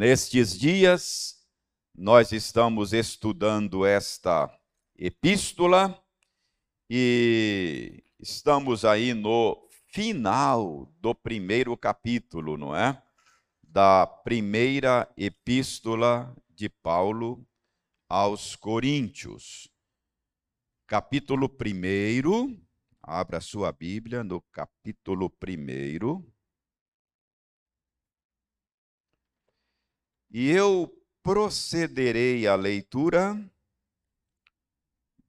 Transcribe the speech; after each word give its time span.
Nestes 0.00 0.58
dias, 0.58 1.46
nós 1.94 2.32
estamos 2.32 2.94
estudando 2.94 3.84
esta 3.84 4.50
epístola 4.96 6.02
e 6.88 8.02
estamos 8.18 8.86
aí 8.86 9.12
no 9.12 9.68
final 9.88 10.90
do 10.98 11.14
primeiro 11.14 11.76
capítulo, 11.76 12.56
não 12.56 12.74
é? 12.74 12.98
Da 13.62 14.06
primeira 14.06 15.06
epístola 15.18 16.34
de 16.48 16.70
Paulo 16.70 17.46
aos 18.08 18.56
Coríntios. 18.56 19.68
Capítulo 20.86 21.46
1, 21.46 22.58
abra 23.02 23.38
sua 23.38 23.70
Bíblia 23.70 24.24
no 24.24 24.40
capítulo 24.50 25.30
1. 25.46 26.39
E 30.32 30.48
eu 30.48 30.88
procederei 31.24 32.46
à 32.46 32.54
leitura 32.54 33.34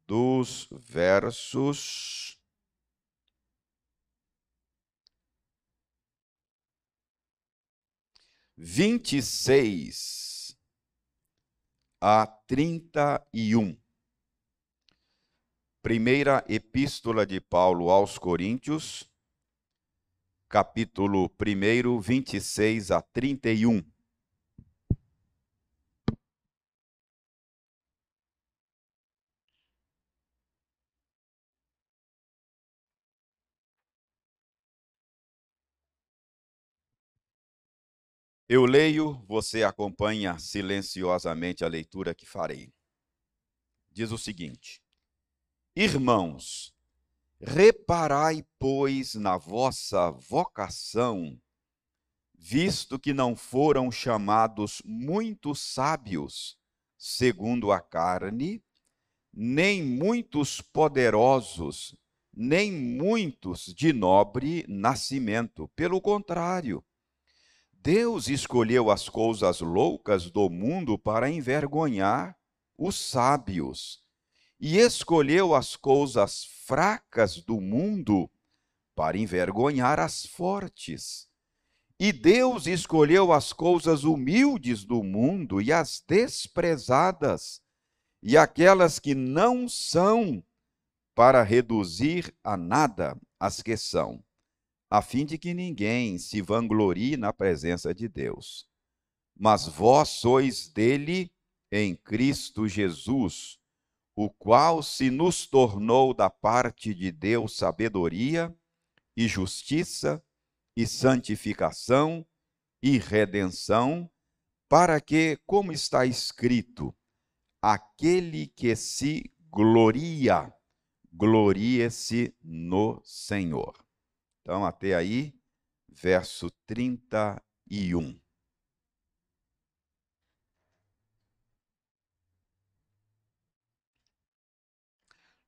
dos 0.06 0.68
versos 0.72 2.40
vinte 8.56 9.18
e 9.18 9.24
seis 9.24 10.56
a 12.00 12.28
trinta 12.28 13.26
e 13.34 13.56
um. 13.56 13.76
Primeira 15.82 16.46
Epístola 16.48 17.26
de 17.26 17.42
Paulo 17.42 17.90
aos 17.90 18.20
Coríntios, 18.20 19.10
capítulo 20.48 21.28
1, 21.40 22.00
26 22.00 22.92
a 22.92 23.02
31. 23.02 23.84
Eu 38.54 38.66
leio, 38.66 39.14
você 39.30 39.64
acompanha 39.64 40.38
silenciosamente 40.38 41.64
a 41.64 41.70
leitura 41.70 42.14
que 42.14 42.26
farei. 42.26 42.70
Diz 43.90 44.12
o 44.12 44.18
seguinte: 44.18 44.84
Irmãos, 45.74 46.76
reparai, 47.40 48.46
pois, 48.60 49.16
na 49.16 49.38
vossa 49.38 50.12
vocação, 50.12 51.40
visto 52.38 53.00
que 53.00 53.14
não 53.14 53.38
foram 53.38 53.90
chamados 53.90 54.82
muitos 54.84 55.62
sábios, 55.62 56.58
segundo 56.98 57.72
a 57.72 57.80
carne, 57.80 58.62
nem 59.34 59.82
muitos 59.82 60.60
poderosos, 60.60 61.96
nem 62.34 62.70
muitos 62.70 63.74
de 63.74 63.94
nobre 63.94 64.66
nascimento. 64.68 65.70
Pelo 65.70 66.02
contrário, 66.02 66.84
Deus 67.84 68.28
escolheu 68.28 68.92
as 68.92 69.10
coisas 69.10 69.60
loucas 69.60 70.30
do 70.30 70.52
mundo 70.52 71.00
para 71.00 71.32
envergonhar 71.32 72.38
os 72.78 72.96
sábios, 72.96 74.00
e 74.60 74.78
escolheu 74.78 75.56
as 75.56 75.76
coisas 75.76 76.46
fracas 76.68 77.38
do 77.38 77.60
mundo 77.60 78.30
para 78.96 79.18
envergonhar 79.18 80.00
as 80.00 80.28
fortes. 80.28 81.28
E 82.00 82.12
Deus 82.12 82.68
escolheu 82.68 83.34
as 83.34 83.52
coisas 83.52 84.04
humildes 84.04 84.86
do 84.86 85.02
mundo 85.02 85.60
e 85.60 85.74
as 85.74 86.04
desprezadas, 86.08 87.64
e 88.22 88.38
aquelas 88.38 89.00
que 89.00 89.16
não 89.16 89.68
são, 89.68 90.44
para 91.16 91.42
reduzir 91.42 92.32
a 92.44 92.56
nada 92.56 93.20
as 93.40 93.64
que 93.64 93.76
são 93.76 94.24
a 94.92 95.02
fim 95.02 95.26
de 95.26 95.38
que 95.38 95.54
ninguém 95.54 96.18
se 96.18 96.42
vanglorie 96.42 97.16
na 97.16 97.32
presença 97.32 97.94
de 97.94 98.10
Deus. 98.10 98.68
Mas 99.34 99.66
vós 99.66 100.10
sois 100.10 100.68
dele 100.68 101.32
em 101.72 101.96
Cristo 101.96 102.68
Jesus, 102.68 103.58
o 104.14 104.30
qual 104.30 104.84
se 104.84 105.10
nos 105.10 105.48
tornou 105.48 106.14
da 106.14 106.30
parte 106.30 106.94
de 106.94 107.10
Deus 107.10 107.56
sabedoria 107.56 108.54
e 109.16 109.30
justiça 109.30 110.22
e 110.76 110.86
santificação 110.86 112.28
e 112.84 112.98
redenção, 112.98 114.12
para 114.68 115.00
que, 115.00 115.40
como 115.46 115.72
está 115.72 116.06
escrito, 116.06 116.94
aquele 117.62 118.48
que 118.48 118.76
se 118.76 119.32
gloria, 119.50 120.54
glorie-se 121.14 122.36
no 122.44 123.02
Senhor. 123.06 123.74
Então, 124.42 124.66
até 124.66 124.96
aí, 124.96 125.34
verso 125.88 126.50
31. 126.66 128.20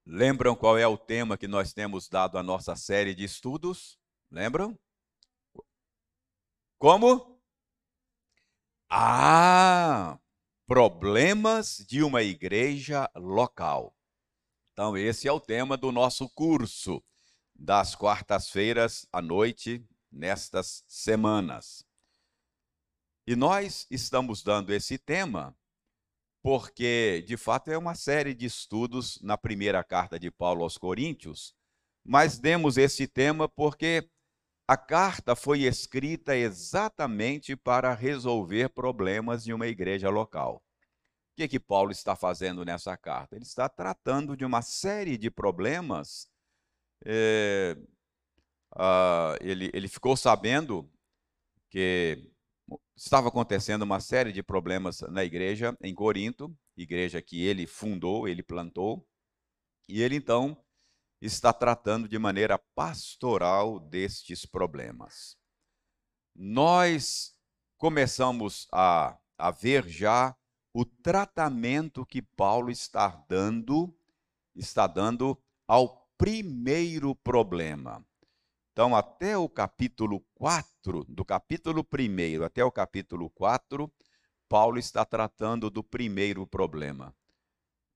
Lembram 0.05 0.55
qual 0.55 0.77
é 0.77 0.85
o 0.85 0.97
tema 0.97 1.37
que 1.37 1.47
nós 1.47 1.73
temos 1.73 2.07
dado 2.07 2.37
à 2.37 2.43
nossa 2.43 2.75
série 2.75 3.15
de 3.15 3.23
estudos? 3.23 3.97
Lembram? 4.29 4.77
Como? 6.77 7.41
Ah, 8.89 10.19
problemas 10.67 11.83
de 11.87 12.03
uma 12.03 12.21
igreja 12.21 13.09
local. 13.15 13.95
Então, 14.71 14.95
esse 14.95 15.27
é 15.27 15.31
o 15.31 15.39
tema 15.39 15.75
do 15.77 15.91
nosso 15.91 16.29
curso 16.29 17.03
das 17.55 17.95
quartas-feiras 17.95 19.07
à 19.11 19.21
noite 19.21 19.85
nestas 20.11 20.83
semanas. 20.87 21.85
E 23.25 23.35
nós 23.35 23.87
estamos 23.89 24.43
dando 24.43 24.73
esse 24.73 24.97
tema 24.97 25.55
porque, 26.41 27.23
de 27.25 27.37
fato, 27.37 27.71
é 27.71 27.77
uma 27.77 27.95
série 27.95 28.33
de 28.33 28.45
estudos 28.45 29.17
na 29.21 29.37
primeira 29.37 29.81
carta 29.81 30.19
de 30.19 30.29
Paulo 30.29 30.63
aos 30.63 30.77
Coríntios, 30.77 31.55
mas 32.03 32.37
demos 32.37 32.77
esse 32.77 33.07
tema 33.07 33.47
porque 33.47 34.09
a 34.67 34.75
carta 34.75 35.35
foi 35.35 35.61
escrita 35.61 36.35
exatamente 36.35 37.55
para 37.55 37.93
resolver 37.93 38.69
problemas 38.69 39.43
de 39.43 39.53
uma 39.53 39.67
igreja 39.67 40.09
local. 40.09 40.61
O 41.31 41.35
que, 41.37 41.47
que 41.47 41.59
Paulo 41.59 41.91
está 41.91 42.15
fazendo 42.15 42.65
nessa 42.65 42.95
carta? 42.97 43.35
Ele 43.35 43.45
está 43.45 43.69
tratando 43.69 44.35
de 44.35 44.43
uma 44.43 44.61
série 44.61 45.17
de 45.17 45.31
problemas 45.31 46.29
é, 47.05 47.77
ele, 49.41 49.69
ele 49.73 49.87
ficou 49.87 50.15
sabendo 50.15 50.89
que 51.69 52.31
estava 52.95 53.27
acontecendo 53.27 53.83
uma 53.83 53.99
série 53.99 54.31
de 54.31 54.43
problemas 54.43 55.01
na 55.01 55.23
igreja 55.23 55.77
em 55.81 55.93
Corinto, 55.93 56.55
igreja 56.77 57.21
que 57.21 57.43
ele 57.43 57.67
fundou, 57.67 58.27
ele 58.27 58.43
plantou, 58.43 59.07
e 59.87 60.01
ele 60.01 60.15
então 60.15 60.57
está 61.21 61.53
tratando 61.53 62.07
de 62.07 62.17
maneira 62.19 62.57
pastoral 62.75 63.79
destes 63.79 64.45
problemas. 64.45 65.37
Nós 66.35 67.35
começamos 67.77 68.67
a, 68.71 69.17
a 69.37 69.51
ver 69.51 69.87
já 69.87 70.35
o 70.73 70.83
tratamento 70.83 72.05
que 72.05 72.21
Paulo 72.21 72.71
está 72.71 73.07
dando, 73.29 73.95
está 74.55 74.87
dando 74.87 75.39
ao 75.67 76.02
primeiro 76.17 77.15
problema. 77.15 78.05
Então, 78.71 78.95
até 78.95 79.37
o 79.37 79.47
capítulo 79.47 80.19
4, 80.33 81.05
do 81.07 81.23
capítulo 81.23 81.85
1 81.93 82.43
até 82.43 82.63
o 82.63 82.71
capítulo 82.71 83.29
4, 83.29 83.91
Paulo 84.49 84.79
está 84.79 85.05
tratando 85.05 85.69
do 85.69 85.83
primeiro 85.83 86.47
problema. 86.47 87.15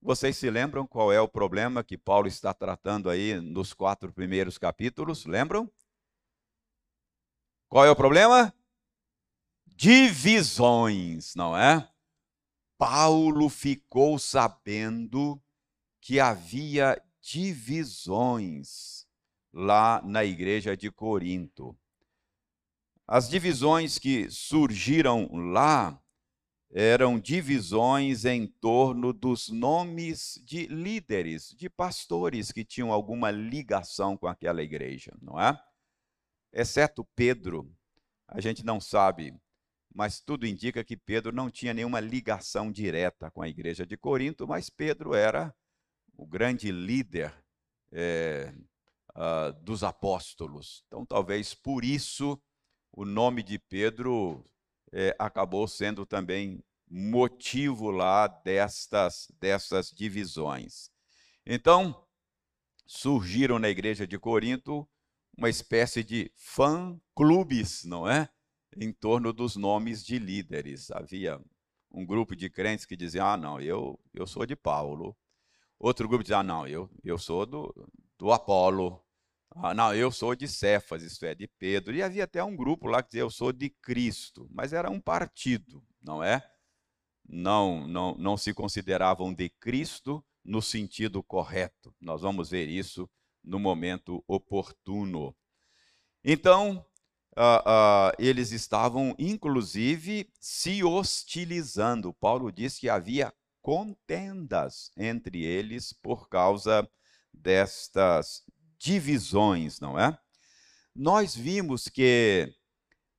Vocês 0.02 0.38
se 0.38 0.50
lembram 0.50 0.86
qual 0.86 1.12
é 1.12 1.20
o 1.20 1.28
problema 1.28 1.84
que 1.84 1.98
Paulo 1.98 2.28
está 2.28 2.54
tratando 2.54 3.10
aí 3.10 3.42
nos 3.42 3.74
quatro 3.74 4.14
primeiros 4.14 4.58
capítulos? 4.58 5.26
Lembram? 5.26 5.70
Qual 7.68 7.84
é 7.84 7.90
o 7.90 7.96
problema? 7.96 8.54
Divisões, 9.66 11.34
não 11.36 11.58
é? 11.58 11.92
Paulo 12.78 13.50
ficou 13.50 14.20
sabendo 14.20 15.42
que 16.00 16.20
havia 16.20 17.02
divisões 17.28 19.06
lá 19.52 20.02
na 20.02 20.24
igreja 20.24 20.78
de 20.78 20.90
Corinto. 20.90 21.78
As 23.06 23.28
divisões 23.28 24.00
que 24.00 24.30
surgiram 24.30 25.28
lá 25.52 26.02
eram 26.72 27.20
divisões 27.20 28.24
em 28.24 28.48
torno 28.48 29.12
dos 29.12 29.50
nomes 29.50 30.42
de 30.46 30.68
líderes, 30.68 31.54
de 31.58 31.70
pastores 31.70 32.52
que 32.52 32.64
tinham 32.64 32.94
alguma 32.94 33.30
ligação 33.30 34.16
com 34.16 34.28
aquela 34.28 34.64
igreja, 34.64 35.14
não 35.22 35.40
é? 35.40 35.60
Exceto 36.54 37.06
Pedro, 37.14 37.70
a 38.26 38.40
gente 38.40 38.66
não 38.66 38.80
sabe 38.80 39.38
mas 39.98 40.20
tudo 40.20 40.46
indica 40.46 40.84
que 40.84 40.96
Pedro 40.96 41.32
não 41.32 41.50
tinha 41.50 41.74
nenhuma 41.74 42.00
ligação 42.00 42.72
direta 42.72 43.32
com 43.32 43.42
a 43.42 43.50
igreja 43.50 43.84
de 43.84 43.98
Corinto, 43.98 44.48
mas 44.48 44.70
Pedro 44.70 45.16
era 45.16 45.52
o 46.18 46.26
grande 46.26 46.72
líder 46.72 47.34
é, 47.92 48.52
uh, 49.12 49.54
dos 49.64 49.84
apóstolos. 49.84 50.84
Então, 50.88 51.06
talvez 51.06 51.54
por 51.54 51.86
isso 51.86 52.42
o 52.92 53.06
nome 53.06 53.44
de 53.44 53.60
Pedro 53.60 54.44
é, 54.92 55.16
acabou 55.20 55.68
sendo 55.68 56.06
também 56.06 56.64
motivo 56.90 57.92
lá 57.92 58.28
destas, 58.28 59.32
dessas 59.40 59.92
divisões. 59.92 60.90
Então, 61.46 62.04
surgiram 62.86 63.60
na 63.60 63.70
igreja 63.70 64.08
de 64.08 64.18
Corinto 64.18 64.88
uma 65.38 65.50
espécie 65.50 66.04
de 66.04 66.32
fã-clubes, 66.36 67.84
não 67.84 68.10
é? 68.10 68.30
Em 68.76 68.92
torno 68.92 69.32
dos 69.32 69.56
nomes 69.56 70.04
de 70.04 70.18
líderes. 70.18 70.90
Havia 70.90 71.40
um 71.92 72.06
grupo 72.06 72.36
de 72.36 72.50
crentes 72.50 72.86
que 72.86 72.98
diziam: 72.98 73.28
ah, 73.28 73.38
não, 73.38 73.62
eu, 73.62 74.00
eu 74.14 74.26
sou 74.26 74.46
de 74.46 74.56
Paulo. 74.56 75.16
Outro 75.80 76.08
grupo 76.08 76.24
dizia: 76.24 76.40
ah, 76.40 76.44
não, 76.44 76.68
eu, 76.68 76.90
eu 77.04 77.18
sou 77.18 77.46
do, 77.46 77.90
do 78.18 78.32
Apolo. 78.32 79.02
Ah, 79.56 79.74
não, 79.74 79.94
eu 79.94 80.12
sou 80.12 80.36
de 80.36 80.48
Cefas, 80.48 81.04
isto 81.04 81.26
é, 81.26 81.34
de 81.34 81.48
Pedro. 81.48 81.96
E 81.96 82.04
havia 82.04 82.26
até 82.26 82.44
um 82.44 82.56
grupo 82.56 82.88
lá 82.88 83.02
que 83.02 83.10
dizia: 83.10 83.22
eu 83.22 83.30
sou 83.30 83.52
de 83.52 83.70
Cristo. 83.70 84.48
Mas 84.52 84.74
era 84.74 84.90
um 84.90 85.00
partido, 85.00 85.84
não 86.02 86.24
é? 86.24 86.44
Não, 87.28 87.88
não, 87.88 88.16
não 88.16 88.38
se 88.38 88.54
consideravam 88.54 89.34
de 89.34 89.50
Cristo 89.50 90.24
no 90.44 90.62
sentido 90.62 91.22
correto. 91.22 91.94
Nós 92.00 92.22
vamos 92.22 92.50
ver 92.50 92.70
isso 92.70 93.10
no 93.44 93.60
momento 93.60 94.24
oportuno. 94.28 95.36
Então, 96.24 96.86
uh, 97.38 97.60
uh, 97.70 98.12
eles 98.18 98.52
estavam, 98.52 99.16
inclusive, 99.20 100.30
se 100.40 100.84
hostilizando. 100.84 102.14
Paulo 102.14 102.52
diz 102.52 102.80
que 102.80 102.90
havia 102.90 103.34
contendas 103.68 104.94
entre 104.96 105.44
eles 105.44 105.92
por 105.92 106.30
causa 106.30 106.90
destas 107.34 108.42
divisões, 108.80 109.82
não 109.82 110.00
é? 110.00 110.18
Nós 110.96 111.36
vimos 111.36 111.90
que 111.90 112.56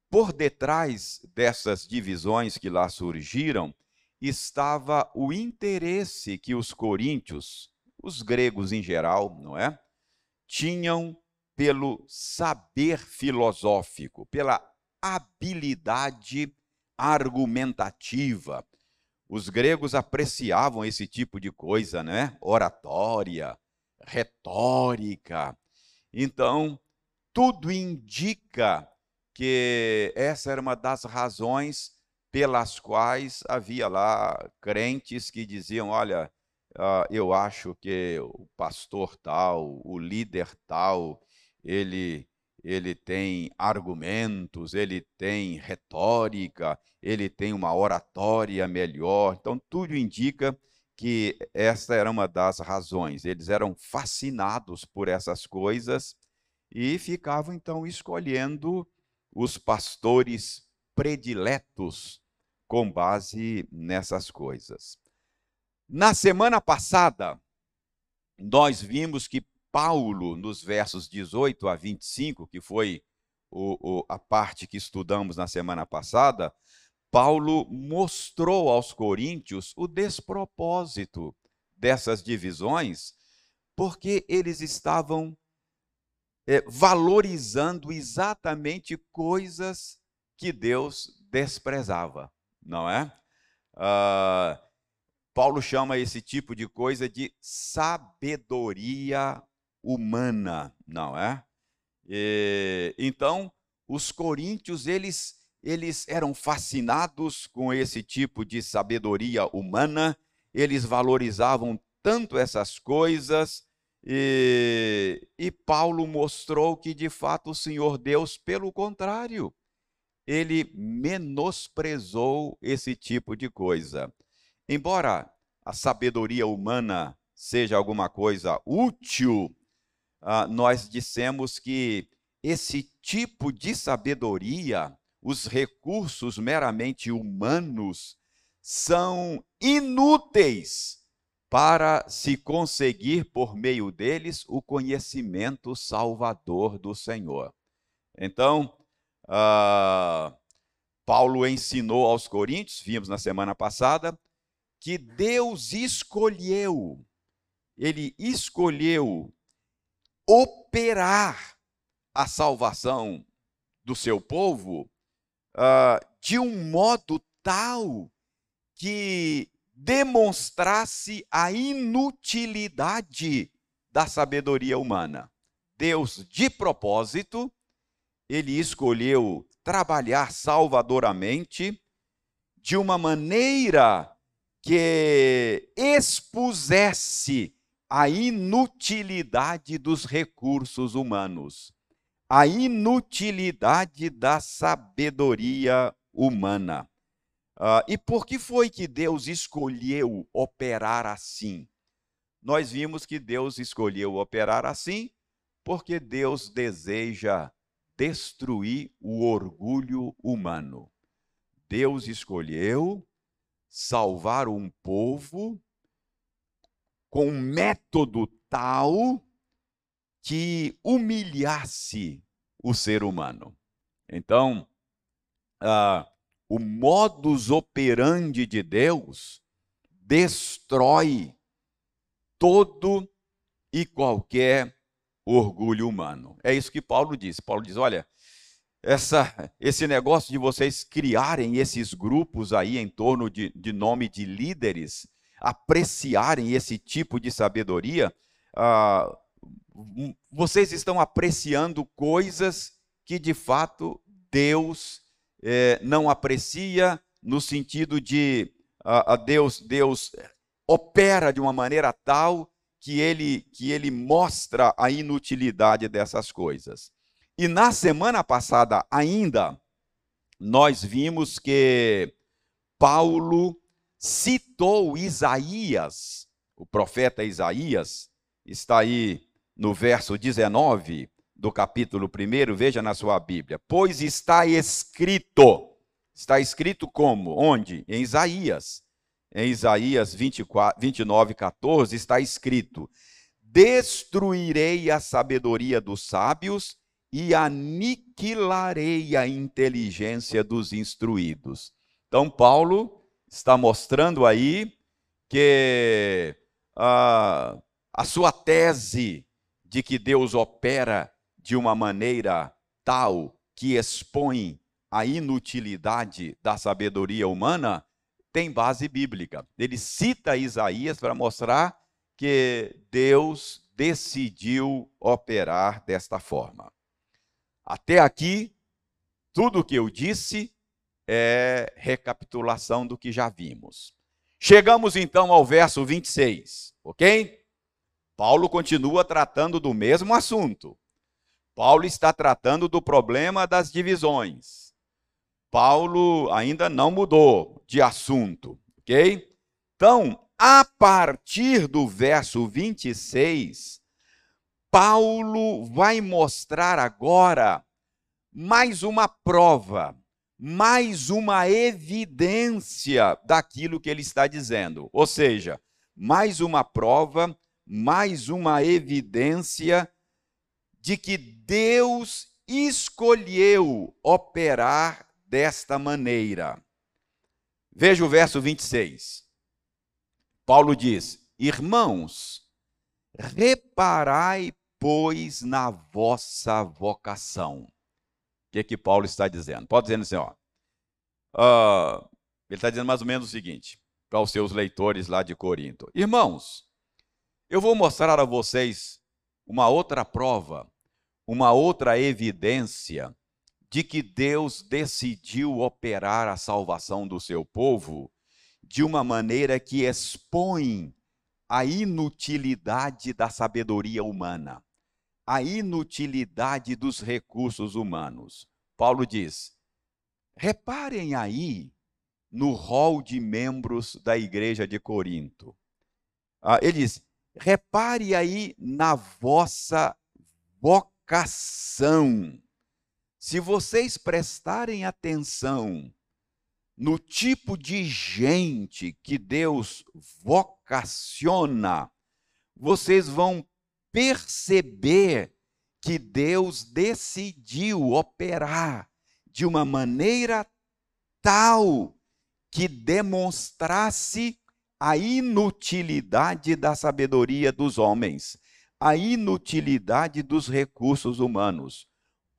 por 0.08 0.32
detrás 0.32 1.20
dessas 1.34 1.86
divisões 1.86 2.56
que 2.56 2.70
lá 2.70 2.88
surgiram, 2.88 3.74
estava 4.22 5.12
o 5.14 5.34
interesse 5.34 6.38
que 6.38 6.54
os 6.54 6.72
coríntios, 6.72 7.70
os 8.02 8.22
gregos 8.22 8.72
em 8.72 8.82
geral, 8.82 9.38
não 9.42 9.54
é? 9.54 9.78
Tinham 10.46 11.14
pelo 11.54 12.02
saber 12.08 12.98
filosófico, 12.98 14.24
pela 14.24 14.66
habilidade 15.02 16.50
argumentativa. 16.96 18.66
Os 19.28 19.48
gregos 19.48 19.94
apreciavam 19.94 20.84
esse 20.84 21.06
tipo 21.06 21.38
de 21.38 21.52
coisa, 21.52 22.02
né? 22.02 22.36
Oratória, 22.40 23.58
retórica. 24.06 25.56
Então, 26.12 26.80
tudo 27.32 27.70
indica 27.70 28.88
que 29.34 30.12
essa 30.16 30.50
era 30.50 30.60
uma 30.60 30.74
das 30.74 31.04
razões 31.04 31.92
pelas 32.32 32.80
quais 32.80 33.44
havia 33.48 33.86
lá 33.86 34.36
crentes 34.60 35.30
que 35.30 35.46
diziam: 35.46 35.90
olha, 35.90 36.30
uh, 36.78 37.04
eu 37.10 37.32
acho 37.32 37.74
que 37.76 38.18
o 38.20 38.48
pastor 38.56 39.16
tal, 39.16 39.80
o 39.84 39.98
líder 39.98 40.48
tal, 40.66 41.20
ele, 41.62 42.26
ele 42.70 42.94
tem 42.94 43.50
argumentos, 43.56 44.74
ele 44.74 45.00
tem 45.16 45.56
retórica, 45.56 46.78
ele 47.02 47.30
tem 47.30 47.54
uma 47.54 47.74
oratória 47.74 48.68
melhor. 48.68 49.38
Então, 49.40 49.58
tudo 49.70 49.96
indica 49.96 50.54
que 50.94 51.38
esta 51.54 51.94
era 51.94 52.10
uma 52.10 52.28
das 52.28 52.58
razões. 52.58 53.24
Eles 53.24 53.48
eram 53.48 53.74
fascinados 53.74 54.84
por 54.84 55.08
essas 55.08 55.46
coisas 55.46 56.14
e 56.70 56.98
ficavam 56.98 57.54
então 57.54 57.86
escolhendo 57.86 58.86
os 59.34 59.56
pastores 59.56 60.68
prediletos 60.94 62.20
com 62.66 62.92
base 62.92 63.66
nessas 63.72 64.30
coisas. 64.30 64.98
Na 65.88 66.12
semana 66.12 66.60
passada, 66.60 67.40
nós 68.36 68.82
vimos 68.82 69.26
que 69.26 69.42
Paulo, 69.80 70.34
nos 70.34 70.60
versos 70.60 71.08
18 71.08 71.68
a 71.68 71.76
25, 71.76 72.48
que 72.48 72.60
foi 72.60 73.00
o, 73.48 74.00
o, 74.00 74.04
a 74.08 74.18
parte 74.18 74.66
que 74.66 74.76
estudamos 74.76 75.36
na 75.36 75.46
semana 75.46 75.86
passada, 75.86 76.52
Paulo 77.12 77.64
mostrou 77.70 78.70
aos 78.70 78.92
coríntios 78.92 79.72
o 79.76 79.86
despropósito 79.86 81.32
dessas 81.76 82.24
divisões, 82.24 83.14
porque 83.76 84.26
eles 84.28 84.60
estavam 84.60 85.38
é, 86.44 86.60
valorizando 86.66 87.92
exatamente 87.92 88.96
coisas 89.12 89.96
que 90.36 90.50
Deus 90.50 91.22
desprezava, 91.30 92.32
não 92.60 92.90
é? 92.90 93.16
Uh, 93.74 94.58
Paulo 95.32 95.62
chama 95.62 95.98
esse 95.98 96.20
tipo 96.20 96.56
de 96.56 96.66
coisa 96.66 97.08
de 97.08 97.32
sabedoria 97.40 99.40
humana, 99.82 100.74
não 100.86 101.16
é? 101.18 101.42
E, 102.08 102.94
então, 102.98 103.52
os 103.86 104.10
coríntios, 104.10 104.86
eles, 104.86 105.36
eles 105.62 106.06
eram 106.08 106.34
fascinados 106.34 107.46
com 107.46 107.72
esse 107.72 108.02
tipo 108.02 108.44
de 108.44 108.62
sabedoria 108.62 109.46
humana, 109.46 110.16
eles 110.54 110.84
valorizavam 110.84 111.78
tanto 112.02 112.38
essas 112.38 112.78
coisas, 112.78 113.66
e, 114.04 115.26
e 115.38 115.50
Paulo 115.50 116.06
mostrou 116.06 116.76
que, 116.76 116.94
de 116.94 117.10
fato, 117.10 117.50
o 117.50 117.54
Senhor 117.54 117.98
Deus, 117.98 118.38
pelo 118.38 118.72
contrário, 118.72 119.52
ele 120.26 120.70
menosprezou 120.74 122.58
esse 122.60 122.94
tipo 122.94 123.36
de 123.36 123.50
coisa. 123.50 124.12
Embora 124.68 125.30
a 125.64 125.72
sabedoria 125.72 126.46
humana 126.46 127.16
seja 127.34 127.76
alguma 127.76 128.08
coisa 128.08 128.60
útil, 128.66 129.54
nós 130.48 130.88
dissemos 130.88 131.58
que 131.58 132.08
esse 132.42 132.90
tipo 133.02 133.52
de 133.52 133.74
sabedoria, 133.74 134.96
os 135.22 135.46
recursos 135.46 136.38
meramente 136.38 137.10
humanos, 137.10 138.16
são 138.60 139.42
inúteis 139.60 140.98
para 141.50 142.08
se 142.08 142.36
conseguir 142.36 143.24
por 143.32 143.56
meio 143.56 143.90
deles 143.90 144.44
o 144.48 144.60
conhecimento 144.60 145.74
salvador 145.74 146.78
do 146.78 146.94
Senhor. 146.94 147.54
Então, 148.18 148.74
Uh, 149.28 150.34
Paulo 151.04 151.46
ensinou 151.46 152.06
aos 152.06 152.26
Coríntios, 152.26 152.80
vimos 152.80 153.08
na 153.08 153.18
semana 153.18 153.54
passada, 153.54 154.18
que 154.80 154.96
Deus 154.96 155.72
escolheu, 155.72 157.04
ele 157.76 158.14
escolheu 158.18 159.32
operar 160.28 161.56
a 162.14 162.26
salvação 162.26 163.24
do 163.82 163.96
seu 163.96 164.20
povo 164.20 164.82
uh, 165.56 166.06
de 166.20 166.38
um 166.38 166.70
modo 166.70 167.18
tal 167.42 168.10
que 168.74 169.50
demonstrasse 169.72 171.26
a 171.30 171.50
inutilidade 171.50 173.50
da 173.90 174.06
sabedoria 174.06 174.78
humana. 174.78 175.32
Deus, 175.78 176.26
de 176.28 176.50
propósito, 176.50 177.50
ele 178.28 178.58
escolheu 178.58 179.48
trabalhar 179.64 180.30
salvadoramente 180.30 181.80
de 182.58 182.76
uma 182.76 182.98
maneira 182.98 184.14
que 184.60 185.72
expusesse 185.74 187.57
a 187.90 188.08
inutilidade 188.08 189.78
dos 189.78 190.04
recursos 190.04 190.94
humanos, 190.94 191.72
a 192.28 192.46
inutilidade 192.46 194.10
da 194.10 194.40
sabedoria 194.40 195.94
humana. 196.12 196.88
Uh, 197.56 197.82
e 197.88 197.96
por 197.96 198.26
que 198.26 198.38
foi 198.38 198.68
que 198.68 198.86
Deus 198.86 199.26
escolheu 199.26 200.28
operar 200.32 201.06
assim? 201.06 201.66
Nós 202.42 202.70
vimos 202.70 203.04
que 203.04 203.18
Deus 203.18 203.58
escolheu 203.58 204.16
operar 204.16 204.64
assim 204.64 205.10
porque 205.64 205.98
Deus 205.98 206.48
deseja 206.48 207.50
destruir 207.96 208.90
o 209.00 209.24
orgulho 209.24 210.14
humano. 210.22 210.90
Deus 211.68 212.06
escolheu 212.06 213.06
salvar 213.68 214.48
um 214.48 214.70
povo 214.82 215.60
com 217.10 217.26
um 217.26 217.40
método 217.40 218.26
tal 218.48 219.22
que 220.22 220.78
humilhasse 220.82 222.22
o 222.62 222.74
ser 222.74 223.02
humano. 223.02 223.56
Então, 224.08 224.68
uh, 225.62 226.04
o 226.48 226.58
modus 226.58 227.50
operandi 227.50 228.46
de 228.46 228.62
Deus 228.62 229.42
destrói 229.90 231.34
todo 232.38 233.08
e 233.72 233.84
qualquer 233.84 234.76
orgulho 235.26 235.88
humano. 235.88 236.38
É 236.42 236.54
isso 236.54 236.72
que 236.72 236.80
Paulo 236.80 237.16
diz. 237.16 237.38
Paulo 237.40 237.62
diz: 237.62 237.76
olha, 237.76 238.06
essa, 238.82 239.52
esse 239.60 239.86
negócio 239.86 240.30
de 240.30 240.38
vocês 240.38 240.84
criarem 240.84 241.56
esses 241.56 241.92
grupos 241.92 242.52
aí 242.52 242.78
em 242.78 242.88
torno 242.88 243.28
de, 243.28 243.52
de 243.54 243.72
nome 243.72 244.08
de 244.08 244.24
líderes, 244.24 245.06
apreciarem 245.40 246.52
esse 246.52 246.78
tipo 246.78 247.20
de 247.20 247.30
sabedoria, 247.30 248.12
ah, 248.56 249.16
vocês 250.30 250.72
estão 250.72 251.00
apreciando 251.00 251.84
coisas 251.84 252.72
que 253.04 253.18
de 253.18 253.32
fato 253.32 254.00
Deus 254.30 255.00
eh, 255.42 255.78
não 255.82 256.10
aprecia, 256.10 257.00
no 257.22 257.40
sentido 257.40 258.00
de 258.00 258.52
ah, 258.84 259.16
Deus, 259.16 259.60
Deus 259.60 260.12
opera 260.66 261.32
de 261.32 261.40
uma 261.40 261.52
maneira 261.52 261.92
tal 261.92 262.50
que 262.80 263.00
ele, 263.00 263.42
que 263.52 263.70
ele 263.72 263.90
mostra 263.90 264.74
a 264.76 264.90
inutilidade 264.90 265.88
dessas 265.88 266.30
coisas. 266.30 266.92
E 267.36 267.46
na 267.48 267.72
semana 267.72 268.22
passada 268.24 268.84
ainda, 268.90 269.60
nós 270.38 270.82
vimos 270.82 271.38
que 271.38 272.14
Paulo 272.78 273.56
citou 273.98 274.96
Isaías, 274.96 276.28
o 276.56 276.64
profeta 276.64 277.24
Isaías, 277.24 278.08
está 278.44 278.78
aí 278.78 279.22
no 279.56 279.74
verso 279.74 280.16
19 280.16 281.10
do 281.34 281.50
capítulo 281.52 282.08
1, 282.08 282.54
veja 282.54 282.80
na 282.80 282.94
sua 282.94 283.18
Bíblia. 283.18 283.58
Pois 283.66 284.00
está 284.00 284.46
escrito, 284.46 285.68
está 286.14 286.38
escrito 286.40 286.88
como? 286.88 287.36
Onde? 287.38 287.84
Em 287.88 288.02
Isaías. 288.02 288.82
Em 289.34 289.50
Isaías 289.50 290.14
24, 290.14 290.80
29, 290.80 291.34
14 291.34 291.94
está 291.94 292.18
escrito: 292.18 292.88
Destruirei 293.42 294.90
a 294.90 295.00
sabedoria 295.00 295.80
dos 295.80 296.02
sábios 296.06 296.76
e 297.12 297.34
aniquilarei 297.34 299.16
a 299.16 299.26
inteligência 299.26 300.42
dos 300.42 300.72
instruídos. 300.72 301.72
Então, 302.06 302.30
Paulo 302.30 302.97
está 303.30 303.56
mostrando 303.56 304.24
aí 304.24 304.72
que 305.28 306.34
a, 306.76 307.56
a 307.92 308.04
sua 308.04 308.32
tese 308.32 309.26
de 309.64 309.82
que 309.82 309.98
Deus 309.98 310.34
opera 310.34 311.12
de 311.36 311.56
uma 311.56 311.74
maneira 311.74 312.54
tal 312.84 313.36
que 313.54 313.76
expõe 313.76 314.58
a 314.90 315.04
inutilidade 315.04 316.36
da 316.42 316.56
sabedoria 316.56 317.28
humana 317.28 317.84
tem 318.32 318.50
base 318.50 318.88
bíblica. 318.88 319.46
Ele 319.58 319.76
cita 319.76 320.36
Isaías 320.36 320.98
para 320.98 321.14
mostrar 321.14 321.78
que 322.16 322.74
Deus 322.90 323.62
decidiu 323.74 324.90
operar 324.98 325.84
desta 325.84 326.18
forma. 326.18 326.72
Até 327.64 327.98
aqui, 327.98 328.54
tudo 329.32 329.60
o 329.60 329.64
que 329.64 329.74
eu 329.74 329.90
disse 329.90 330.52
é 331.08 331.72
recapitulação 331.74 332.86
do 332.86 332.98
que 332.98 333.10
já 333.10 333.30
vimos. 333.30 333.94
Chegamos 334.38 334.94
então 334.94 335.32
ao 335.32 335.44
verso 335.44 335.84
26, 335.84 336.74
ok? 336.84 337.40
Paulo 338.14 338.48
continua 338.48 339.04
tratando 339.04 339.58
do 339.58 339.72
mesmo 339.72 340.14
assunto. 340.14 340.78
Paulo 341.54 341.84
está 341.84 342.12
tratando 342.12 342.68
do 342.68 342.82
problema 342.82 343.46
das 343.46 343.72
divisões. 343.72 344.74
Paulo 345.50 346.30
ainda 346.32 346.68
não 346.68 346.90
mudou 346.90 347.62
de 347.66 347.80
assunto, 347.80 348.58
ok? 348.78 349.26
Então, 349.74 350.28
a 350.38 350.64
partir 350.64 351.66
do 351.66 351.88
verso 351.88 352.46
26, 352.46 353.80
Paulo 354.70 355.64
vai 355.64 356.00
mostrar 356.00 356.78
agora 356.78 357.64
mais 358.32 358.82
uma 358.82 359.08
prova, 359.08 359.96
mais 360.38 361.10
uma 361.10 361.48
evidência 361.48 363.18
daquilo 363.24 363.80
que 363.80 363.90
ele 363.90 364.02
está 364.02 364.26
dizendo. 364.26 364.88
Ou 364.92 365.06
seja, 365.06 365.60
mais 365.96 366.40
uma 366.40 366.62
prova, 366.62 367.36
mais 367.66 368.28
uma 368.28 368.62
evidência 368.62 369.90
de 370.80 370.96
que 370.96 371.18
Deus 371.18 372.28
escolheu 372.46 373.96
operar 374.02 375.08
desta 375.26 375.78
maneira. 375.78 376.62
Veja 377.74 378.04
o 378.04 378.08
verso 378.08 378.40
26. 378.40 379.24
Paulo 380.46 380.74
diz: 380.74 381.18
Irmãos, 381.38 382.48
reparai 383.18 384.52
pois, 384.78 385.42
na 385.42 385.70
vossa 385.70 386.62
vocação. 386.62 387.66
O 388.48 388.52
que, 388.52 388.58
é 388.60 388.64
que 388.64 388.78
Paulo 388.78 389.04
está 389.04 389.28
dizendo? 389.28 389.66
Pode 389.66 389.86
dizendo 389.86 390.02
assim, 390.02 390.16
ó. 390.16 390.32
Uh, 391.36 392.08
ele 392.48 392.56
está 392.56 392.70
dizendo 392.70 392.86
mais 392.86 393.02
ou 393.02 393.06
menos 393.06 393.28
o 393.28 393.30
seguinte 393.30 393.78
para 394.08 394.20
os 394.20 394.30
seus 394.30 394.52
leitores 394.52 395.06
lá 395.06 395.22
de 395.22 395.36
Corinto: 395.36 395.90
Irmãos, 395.94 396.66
eu 397.50 397.60
vou 397.60 397.74
mostrar 397.74 398.18
a 398.18 398.24
vocês 398.24 399.00
uma 399.46 399.68
outra 399.68 400.02
prova, 400.02 400.66
uma 401.26 401.52
outra 401.52 401.98
evidência 401.98 403.14
de 403.70 403.84
que 403.84 404.02
Deus 404.02 404.62
decidiu 404.62 405.60
operar 405.60 406.26
a 406.26 406.38
salvação 406.38 407.06
do 407.06 407.20
seu 407.20 407.44
povo 407.44 408.10
de 408.62 408.82
uma 408.82 409.04
maneira 409.04 409.60
que 409.60 409.84
expõe 409.84 410.94
a 411.46 411.66
inutilidade 411.66 413.12
da 413.12 413.28
sabedoria 413.28 414.02
humana 414.02 414.62
a 415.28 415.42
inutilidade 415.42 416.74
dos 416.74 417.00
recursos 417.00 417.74
humanos. 417.74 418.48
Paulo 418.78 419.04
diz: 419.06 419.54
reparem 420.34 421.14
aí 421.14 421.70
no 422.30 422.52
rol 422.52 423.02
de 423.02 423.20
membros 423.20 423.94
da 423.96 424.16
igreja 424.16 424.66
de 424.66 424.80
Corinto. 424.80 425.54
Ah, 426.40 426.58
ele 426.62 426.78
diz: 426.78 427.02
repare 427.38 428.14
aí 428.14 428.54
na 428.56 428.94
vossa 428.94 429.94
vocação. 430.58 432.42
Se 433.18 433.38
vocês 433.38 433.98
prestarem 433.98 434.86
atenção 434.86 435.94
no 436.74 436.98
tipo 436.98 437.54
de 437.58 437.84
gente 437.84 438.96
que 439.02 439.18
Deus 439.18 439.84
vocaciona, 440.22 441.90
vocês 442.56 443.08
vão 443.08 443.46
perceber 443.92 445.34
que 445.80 445.98
Deus 445.98 446.64
decidiu 446.64 447.92
operar 447.92 448.88
de 449.30 449.46
uma 449.46 449.64
maneira 449.64 450.46
tal 451.22 451.96
que 452.50 452.66
demonstrasse 452.66 454.38
a 454.80 454.96
inutilidade 454.96 456.54
da 456.56 456.74
sabedoria 456.74 457.52
dos 457.52 457.78
homens, 457.78 458.38
a 458.80 458.96
inutilidade 458.96 460.22
dos 460.22 460.48
recursos 460.48 461.18
humanos. 461.20 461.88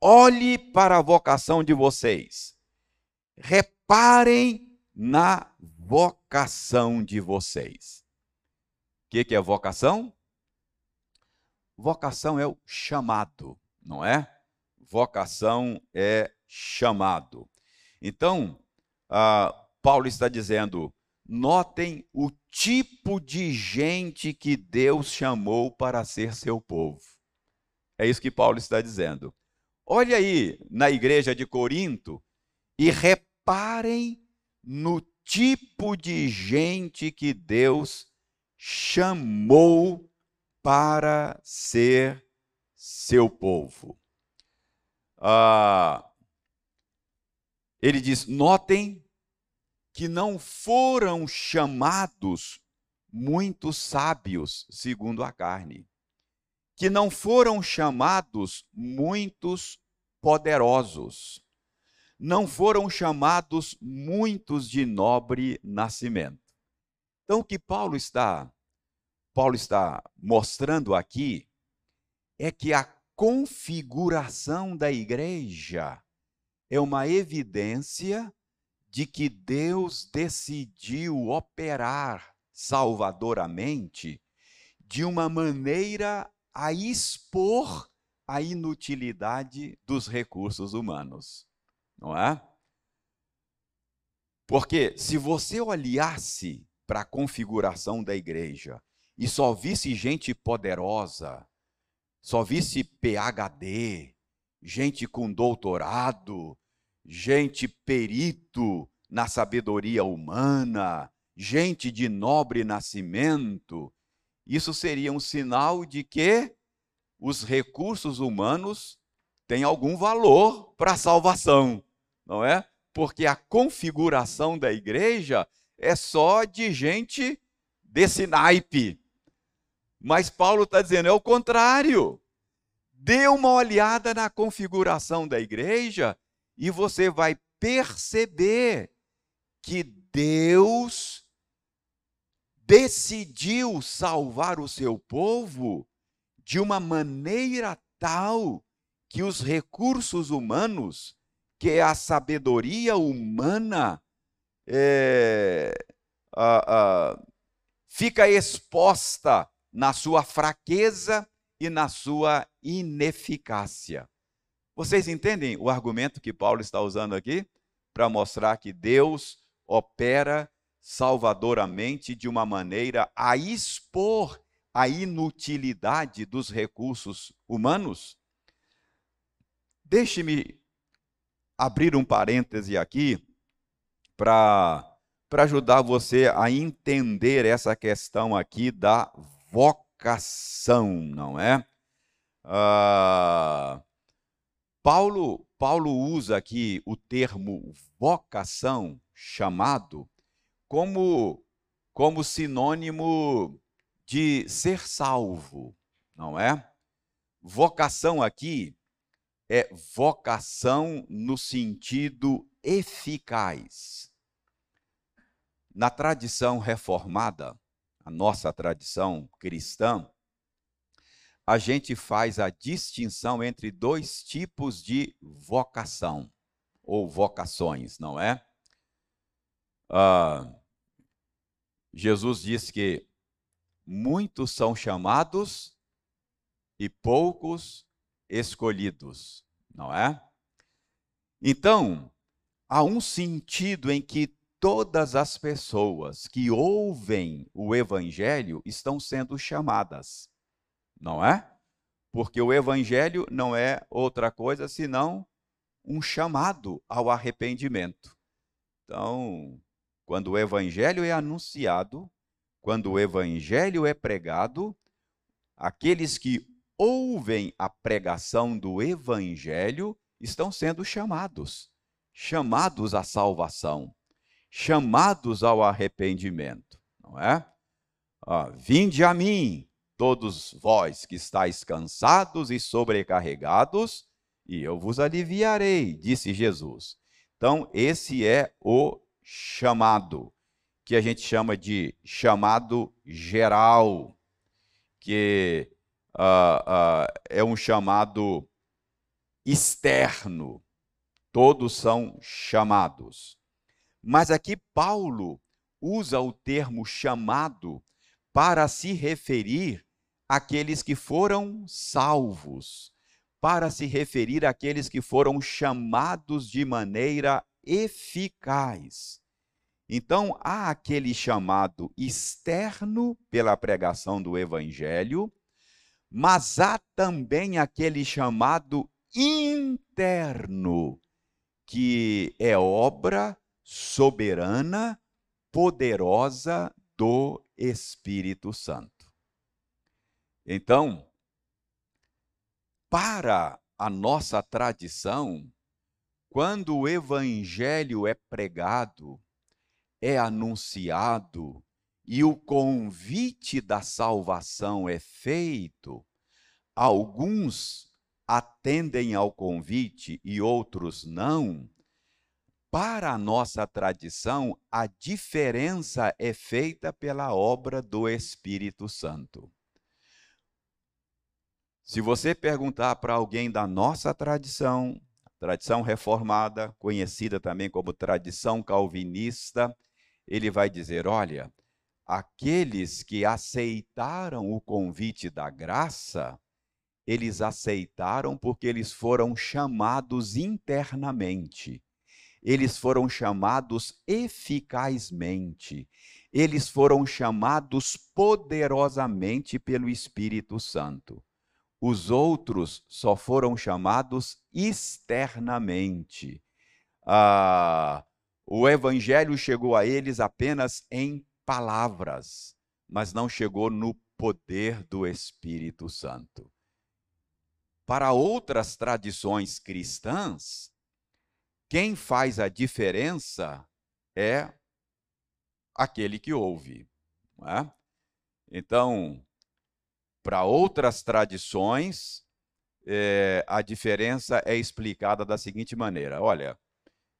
Olhe 0.02 0.58
para 0.58 0.98
a 0.98 1.02
vocação 1.02 1.62
de 1.62 1.74
vocês. 1.74 2.56
Reparem 3.36 4.78
na 4.94 5.54
vocação 5.78 7.04
de 7.04 7.20
vocês. 7.20 8.04
O 9.06 9.10
que, 9.10 9.24
que 9.24 9.34
é 9.34 9.40
vocação? 9.40 10.14
Vocação 11.80 12.38
é 12.38 12.46
o 12.46 12.58
chamado, 12.66 13.58
não 13.82 14.04
é? 14.04 14.30
Vocação 14.78 15.80
é 15.94 16.30
chamado. 16.46 17.48
Então, 18.02 18.60
uh, 19.10 19.50
Paulo 19.80 20.06
está 20.06 20.28
dizendo: 20.28 20.92
notem 21.26 22.06
o 22.12 22.30
tipo 22.50 23.18
de 23.18 23.50
gente 23.54 24.34
que 24.34 24.58
Deus 24.58 25.06
chamou 25.06 25.70
para 25.70 26.04
ser 26.04 26.34
seu 26.34 26.60
povo. 26.60 27.00
É 27.96 28.06
isso 28.06 28.20
que 28.20 28.30
Paulo 28.30 28.58
está 28.58 28.82
dizendo. 28.82 29.34
Olha 29.86 30.18
aí 30.18 30.58
na 30.70 30.90
igreja 30.90 31.34
de 31.34 31.46
Corinto 31.46 32.22
e 32.78 32.90
reparem 32.90 34.22
no 34.62 35.00
tipo 35.24 35.96
de 35.96 36.28
gente 36.28 37.10
que 37.10 37.32
Deus 37.32 38.06
chamou 38.58 40.09
para 40.62 41.40
ser 41.42 42.24
seu 42.74 43.28
povo. 43.28 43.98
Ah, 45.18 46.10
ele 47.80 48.00
diz: 48.00 48.26
notem 48.26 49.04
que 49.92 50.08
não 50.08 50.38
foram 50.38 51.26
chamados 51.26 52.60
muitos 53.12 53.76
sábios, 53.76 54.66
segundo 54.70 55.22
a 55.22 55.32
carne, 55.32 55.88
que 56.76 56.88
não 56.88 57.10
foram 57.10 57.62
chamados 57.62 58.64
muitos 58.72 59.78
poderosos, 60.20 61.44
não 62.18 62.46
foram 62.46 62.88
chamados 62.88 63.76
muitos 63.80 64.68
de 64.68 64.86
nobre 64.86 65.58
nascimento. 65.62 66.40
Então, 67.24 67.40
o 67.40 67.44
que 67.44 67.58
Paulo 67.58 67.96
está, 67.96 68.52
Paulo 69.32 69.54
está 69.54 70.02
mostrando 70.16 70.94
aqui 70.94 71.48
é 72.38 72.50
que 72.50 72.72
a 72.72 72.84
configuração 73.14 74.76
da 74.76 74.90
igreja 74.90 76.02
é 76.68 76.80
uma 76.80 77.06
evidência 77.06 78.32
de 78.88 79.06
que 79.06 79.28
Deus 79.28 80.08
decidiu 80.12 81.28
operar 81.28 82.34
salvadoramente 82.50 84.20
de 84.80 85.04
uma 85.04 85.28
maneira 85.28 86.30
a 86.52 86.72
expor 86.72 87.88
a 88.26 88.40
inutilidade 88.40 89.78
dos 89.86 90.08
recursos 90.08 90.72
humanos, 90.72 91.46
não 91.98 92.16
é? 92.16 92.40
Porque 94.46 94.96
se 94.98 95.16
você 95.16 95.60
olhasse 95.60 96.66
para 96.86 97.02
a 97.02 97.04
configuração 97.04 98.02
da 98.02 98.16
igreja 98.16 98.82
e 99.20 99.28
só 99.28 99.52
visse 99.52 99.94
gente 99.94 100.34
poderosa, 100.34 101.46
só 102.22 102.42
visse 102.42 102.82
PhD, 102.82 104.14
gente 104.62 105.06
com 105.06 105.30
doutorado, 105.30 106.56
gente 107.04 107.68
perito 107.68 108.88
na 109.10 109.28
sabedoria 109.28 110.04
humana, 110.04 111.12
gente 111.36 111.90
de 111.90 112.08
nobre 112.08 112.64
nascimento, 112.64 113.92
isso 114.46 114.72
seria 114.72 115.12
um 115.12 115.20
sinal 115.20 115.84
de 115.84 116.02
que 116.02 116.56
os 117.18 117.44
recursos 117.44 118.20
humanos 118.20 118.98
têm 119.46 119.64
algum 119.64 119.98
valor 119.98 120.72
para 120.78 120.92
a 120.92 120.96
salvação, 120.96 121.84
não 122.24 122.42
é? 122.42 122.66
Porque 122.94 123.26
a 123.26 123.36
configuração 123.36 124.58
da 124.58 124.72
igreja 124.72 125.46
é 125.76 125.94
só 125.94 126.44
de 126.44 126.72
gente 126.72 127.38
desse 127.84 128.26
naipe. 128.26 128.99
Mas 130.00 130.30
Paulo 130.30 130.62
está 130.62 130.80
dizendo, 130.80 131.08
é 131.08 131.12
o 131.12 131.20
contrário. 131.20 132.20
Dê 132.92 133.28
uma 133.28 133.52
olhada 133.52 134.14
na 134.14 134.30
configuração 134.30 135.28
da 135.28 135.38
igreja 135.38 136.16
e 136.56 136.70
você 136.70 137.10
vai 137.10 137.38
perceber 137.58 138.90
que 139.62 139.82
Deus 139.82 141.26
decidiu 142.56 143.82
salvar 143.82 144.60
o 144.60 144.68
seu 144.68 144.98
povo 144.98 145.86
de 146.38 146.58
uma 146.58 146.78
maneira 146.78 147.76
tal 147.98 148.64
que 149.08 149.22
os 149.22 149.40
recursos 149.40 150.30
humanos, 150.30 151.16
que 151.58 151.68
é 151.70 151.82
a 151.82 151.94
sabedoria 151.94 152.96
humana, 152.96 154.00
é, 154.66 155.74
a, 156.34 157.10
a, 157.12 157.22
fica 157.88 158.28
exposta 158.28 159.49
na 159.72 159.92
sua 159.92 160.22
fraqueza 160.22 161.28
e 161.60 161.68
na 161.68 161.88
sua 161.88 162.46
ineficácia. 162.62 164.08
Vocês 164.74 165.08
entendem 165.08 165.56
o 165.58 165.68
argumento 165.68 166.20
que 166.20 166.32
Paulo 166.32 166.60
está 166.60 166.80
usando 166.80 167.14
aqui? 167.14 167.46
Para 167.92 168.08
mostrar 168.08 168.56
que 168.56 168.72
Deus 168.72 169.38
opera 169.66 170.50
salvadoramente 170.80 172.14
de 172.14 172.28
uma 172.28 172.46
maneira 172.46 173.10
a 173.14 173.36
expor 173.36 174.40
a 174.72 174.88
inutilidade 174.88 176.24
dos 176.24 176.48
recursos 176.48 177.32
humanos? 177.46 178.16
Deixe-me 179.84 180.58
abrir 181.58 181.94
um 181.94 182.04
parêntese 182.04 182.78
aqui 182.78 183.22
para 184.16 184.96
ajudar 185.32 185.82
você 185.82 186.32
a 186.34 186.50
entender 186.50 187.44
essa 187.44 187.76
questão 187.76 188.34
aqui 188.34 188.70
da 188.70 189.12
vocação, 189.50 190.88
não 190.88 191.38
é? 191.38 191.66
Ah, 192.44 193.82
Paulo, 194.82 195.46
Paulo 195.58 195.90
usa 195.90 196.36
aqui 196.36 196.80
o 196.86 196.96
termo 196.96 197.72
vocação, 197.98 199.00
chamado, 199.12 200.08
como, 200.68 201.44
como 201.92 202.24
sinônimo 202.24 203.60
de 204.06 204.48
ser 204.48 204.86
salvo, 204.86 205.76
não 206.14 206.38
é? 206.38 206.66
Vocação 207.42 208.22
aqui 208.22 208.76
é 209.48 209.68
vocação 209.94 211.04
no 211.08 211.36
sentido 211.36 212.48
eficaz. 212.62 214.12
Na 215.74 215.90
tradição 215.90 216.58
reformada, 216.58 217.58
a 218.04 218.10
nossa 218.10 218.52
tradição 218.52 219.28
cristã, 219.38 220.10
a 221.46 221.58
gente 221.58 221.96
faz 221.96 222.38
a 222.38 222.48
distinção 222.48 223.42
entre 223.42 223.70
dois 223.70 224.22
tipos 224.22 224.82
de 224.82 225.16
vocação, 225.20 226.32
ou 226.82 227.08
vocações, 227.08 227.98
não 227.98 228.18
é? 228.18 228.44
Ah, 229.88 230.54
Jesus 231.92 232.42
diz 232.42 232.70
que 232.70 233.06
muitos 233.84 234.52
são 234.52 234.76
chamados 234.76 235.76
e 236.78 236.88
poucos 236.88 237.84
escolhidos, 238.28 239.44
não 239.74 239.92
é? 239.92 240.22
Então, 241.42 242.12
há 242.68 242.84
um 242.84 243.00
sentido 243.00 243.90
em 243.90 244.00
que 244.00 244.38
todas 244.60 245.16
as 245.16 245.38
pessoas 245.38 246.28
que 246.28 246.50
ouvem 246.50 247.50
o 247.54 247.74
evangelho 247.74 248.62
estão 248.64 249.00
sendo 249.00 249.38
chamadas, 249.38 250.28
não 251.00 251.24
é? 251.24 251.50
Porque 252.12 252.40
o 252.42 252.52
evangelho 252.52 253.26
não 253.30 253.56
é 253.56 253.80
outra 253.88 254.30
coisa 254.30 254.68
senão 254.68 255.26
um 255.82 256.02
chamado 256.02 256.82
ao 256.86 257.08
arrependimento. 257.08 258.14
Então, 258.84 259.58
quando 260.04 260.32
o 260.32 260.38
evangelho 260.38 261.04
é 261.04 261.12
anunciado, 261.12 262.10
quando 262.60 262.92
o 262.92 262.98
evangelho 262.98 263.86
é 263.86 263.94
pregado, 263.94 264.76
aqueles 265.56 266.18
que 266.18 266.46
ouvem 266.76 267.54
a 267.58 267.70
pregação 267.70 268.58
do 268.58 268.82
evangelho 268.82 269.96
estão 270.20 270.52
sendo 270.52 270.84
chamados, 270.84 271.70
chamados 272.12 272.94
à 272.94 273.02
salvação, 273.02 273.94
chamados 274.50 275.42
ao 275.44 275.62
arrependimento, 275.62 276.78
não 277.02 277.18
é? 277.18 277.46
Ah, 278.26 278.50
Vinde 278.50 279.04
a 279.04 279.14
mim, 279.14 279.66
todos 279.96 280.54
vós 280.60 281.06
que 281.06 281.14
estáis 281.14 281.62
cansados 281.62 282.50
e 282.50 282.58
sobrecarregados, 282.58 284.06
e 284.46 284.62
eu 284.62 284.78
vos 284.78 284.98
aliviarei, 284.98 285.94
disse 285.94 286.34
Jesus. 286.34 286.96
Então, 287.36 287.70
esse 287.72 288.26
é 288.26 288.52
o 288.60 289.00
chamado 289.22 290.32
que 290.84 290.96
a 290.96 291.00
gente 291.00 291.20
chama 291.20 291.56
de 291.56 291.94
chamado 292.04 292.92
geral, 293.06 294.18
que 294.98 295.70
uh, 296.18 296.60
uh, 296.68 297.06
é 297.30 297.44
um 297.44 297.54
chamado 297.54 298.48
externo. 299.46 300.62
Todos 301.32 301.74
são 301.76 302.18
chamados. 302.20 303.39
Mas 304.02 304.30
aqui 304.30 304.56
Paulo 304.74 305.40
usa 305.80 306.20
o 306.20 306.32
termo 306.32 306.84
chamado 306.84 307.82
para 308.32 308.66
se 308.68 308.92
referir 308.92 309.84
àqueles 310.28 310.82
que 310.82 310.94
foram 310.94 311.64
salvos, 311.66 312.92
para 313.40 313.70
se 313.70 313.86
referir 313.86 314.44
àqueles 314.46 314.88
que 314.88 315.00
foram 315.00 315.40
chamados 315.40 316.48
de 316.48 316.64
maneira 316.64 317.44
eficaz. 317.64 319.20
Então, 319.88 320.38
há 320.40 320.70
aquele 320.70 321.12
chamado 321.12 321.92
externo 321.96 323.18
pela 323.28 323.56
pregação 323.56 324.22
do 324.22 324.38
evangelho, 324.38 325.32
mas 326.08 326.60
há 326.60 326.78
também 326.94 327.58
aquele 327.58 328.04
chamado 328.04 328.88
interno, 329.14 331.00
que 331.66 332.34
é 332.38 332.56
obra 332.56 333.36
soberana, 333.72 335.00
poderosa 335.52 336.74
do 336.98 337.40
Espírito 337.56 338.52
Santo. 338.52 339.14
Então, 340.44 341.08
para 342.90 343.60
a 343.78 343.88
nossa 343.88 344.42
tradição, 344.42 345.48
quando 346.28 346.78
o 346.78 346.88
evangelho 346.88 348.08
é 348.08 348.14
pregado, 348.28 349.22
é 350.02 350.18
anunciado 350.18 351.62
e 352.04 352.24
o 352.24 352.36
convite 352.36 353.60
da 353.60 353.82
salvação 353.82 354.88
é 354.88 354.98
feito, 354.98 356.04
alguns 356.74 357.94
atendem 358.26 359.14
ao 359.14 359.30
convite 359.30 360.20
e 360.24 360.40
outros 360.40 361.04
não, 361.04 361.70
para 362.70 363.10
a 363.10 363.18
nossa 363.18 363.66
tradição, 363.66 364.56
a 364.70 364.86
diferença 364.86 366.14
é 366.18 366.32
feita 366.32 366.92
pela 366.92 367.34
obra 367.34 367.82
do 367.82 368.08
Espírito 368.08 368.88
Santo. 368.88 369.50
Se 371.82 372.00
você 372.00 372.32
perguntar 372.32 372.94
para 372.96 373.14
alguém 373.14 373.50
da 373.50 373.66
nossa 373.66 374.14
tradição, 374.14 375.00
tradição 375.40 375.82
reformada, 375.82 376.72
conhecida 376.78 377.40
também 377.40 377.68
como 377.68 377.92
tradição 377.92 378.62
calvinista, 378.62 379.76
ele 380.24 380.48
vai 380.48 380.70
dizer: 380.70 381.08
olha, 381.08 381.52
aqueles 382.06 383.02
que 383.02 383.24
aceitaram 383.24 384.52
o 384.52 384.60
convite 384.60 385.28
da 385.28 385.50
graça, 385.50 386.38
eles 387.04 387.40
aceitaram 387.40 388.38
porque 388.38 388.68
eles 388.68 388.92
foram 388.92 389.34
chamados 389.34 390.36
internamente 390.36 391.82
eles 392.42 392.76
foram 392.78 393.08
chamados 393.08 394.00
eficazmente, 394.06 395.88
eles 396.32 396.68
foram 396.68 397.04
chamados 397.04 397.96
poderosamente 398.14 399.58
pelo 399.58 399.88
Espírito 399.88 400.58
Santo. 400.58 401.22
Os 401.80 402.10
outros 402.10 402.84
só 402.88 403.16
foram 403.16 403.56
chamados 403.56 404.38
externamente. 404.52 406.42
Ah, 407.06 408.04
o 408.46 408.68
evangelho 408.68 409.36
chegou 409.36 409.74
a 409.74 409.86
eles 409.86 410.20
apenas 410.20 410.84
em 410.90 411.26
palavras, 411.46 412.54
mas 412.88 413.12
não 413.12 413.28
chegou 413.28 413.70
no 413.70 413.94
poder 414.16 414.82
do 414.84 415.06
Espírito 415.06 415.88
Santo. 415.88 416.50
Para 417.86 418.12
outras 418.12 418.76
tradições 418.76 419.58
cristãs, 419.58 420.70
quem 421.70 421.94
faz 421.94 422.40
a 422.40 422.48
diferença 422.48 423.64
é 424.16 424.52
aquele 425.72 426.18
que 426.18 426.32
ouve. 426.32 426.86
É? 427.42 427.70
Então, 428.50 429.24
para 430.20 430.42
outras 430.44 431.02
tradições, 431.02 432.24
é, 432.84 433.44
a 433.46 433.62
diferença 433.62 434.42
é 434.44 434.56
explicada 434.56 435.24
da 435.24 435.38
seguinte 435.38 435.76
maneira: 435.76 436.20
olha, 436.20 436.58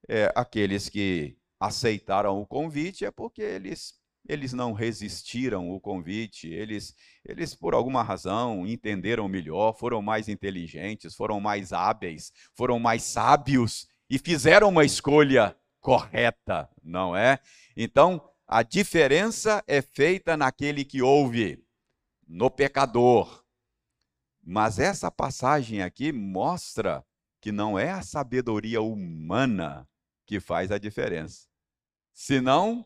é, 0.09 0.31
aqueles 0.35 0.89
que 0.89 1.39
aceitaram 1.61 2.41
o 2.41 2.47
convite 2.47 3.05
é 3.05 3.11
porque 3.11 3.43
eles 3.43 3.99
eles 4.29 4.53
não 4.53 4.75
resistiram 4.75 5.71
o 5.71 5.81
convite, 5.81 6.47
eles, 6.47 6.95
eles 7.25 7.55
por 7.55 7.73
alguma 7.73 8.03
razão 8.03 8.67
entenderam 8.67 9.27
melhor, 9.29 9.73
foram 9.73 10.03
mais 10.03 10.29
inteligentes, 10.29 11.15
foram 11.15 11.41
mais 11.41 11.73
hábeis, 11.73 12.31
foram 12.55 12.79
mais 12.79 13.03
sábios 13.03 13.89
e 14.11 14.18
fizeram 14.18 14.68
uma 14.68 14.85
escolha 14.85 15.57
correta, 15.81 16.68
não 16.83 17.16
é? 17.16 17.38
Então, 17.77 18.29
a 18.46 18.64
diferença 18.64 19.62
é 19.68 19.81
feita 19.81 20.37
naquele 20.37 20.85
que 20.85 21.01
ouve, 21.01 21.64
no 22.27 22.51
pecador. 22.51 23.44
Mas 24.42 24.81
essa 24.81 25.12
passagem 25.12 25.81
aqui 25.81 26.11
mostra 26.11 27.07
que 27.40 27.53
não 27.53 27.79
é 27.79 27.90
a 27.90 28.03
sabedoria 28.03 28.83
humana 28.83 29.88
que 30.27 30.40
faz 30.40 30.73
a 30.73 30.79
diferença. 30.79 31.46
Senão, 32.12 32.85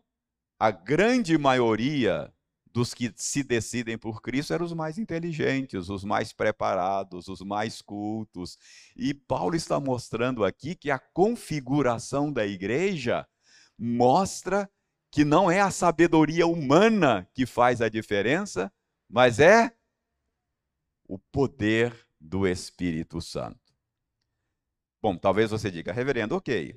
a 0.58 0.70
grande 0.70 1.38
maioria 1.38 2.33
dos 2.74 2.92
que 2.92 3.12
se 3.14 3.44
decidem 3.44 3.96
por 3.96 4.20
Cristo 4.20 4.52
eram 4.52 4.66
os 4.66 4.72
mais 4.72 4.98
inteligentes, 4.98 5.88
os 5.88 6.02
mais 6.02 6.32
preparados, 6.32 7.28
os 7.28 7.40
mais 7.40 7.80
cultos. 7.80 8.58
E 8.96 9.14
Paulo 9.14 9.54
está 9.54 9.78
mostrando 9.78 10.44
aqui 10.44 10.74
que 10.74 10.90
a 10.90 10.98
configuração 10.98 12.32
da 12.32 12.44
igreja 12.44 13.24
mostra 13.78 14.68
que 15.08 15.24
não 15.24 15.48
é 15.48 15.60
a 15.60 15.70
sabedoria 15.70 16.48
humana 16.48 17.30
que 17.32 17.46
faz 17.46 17.80
a 17.80 17.88
diferença, 17.88 18.72
mas 19.08 19.38
é 19.38 19.72
o 21.06 21.16
poder 21.16 21.96
do 22.20 22.44
Espírito 22.44 23.20
Santo. 23.20 23.72
Bom, 25.00 25.16
talvez 25.16 25.52
você 25.52 25.70
diga, 25.70 25.92
reverendo, 25.92 26.34
ok, 26.34 26.76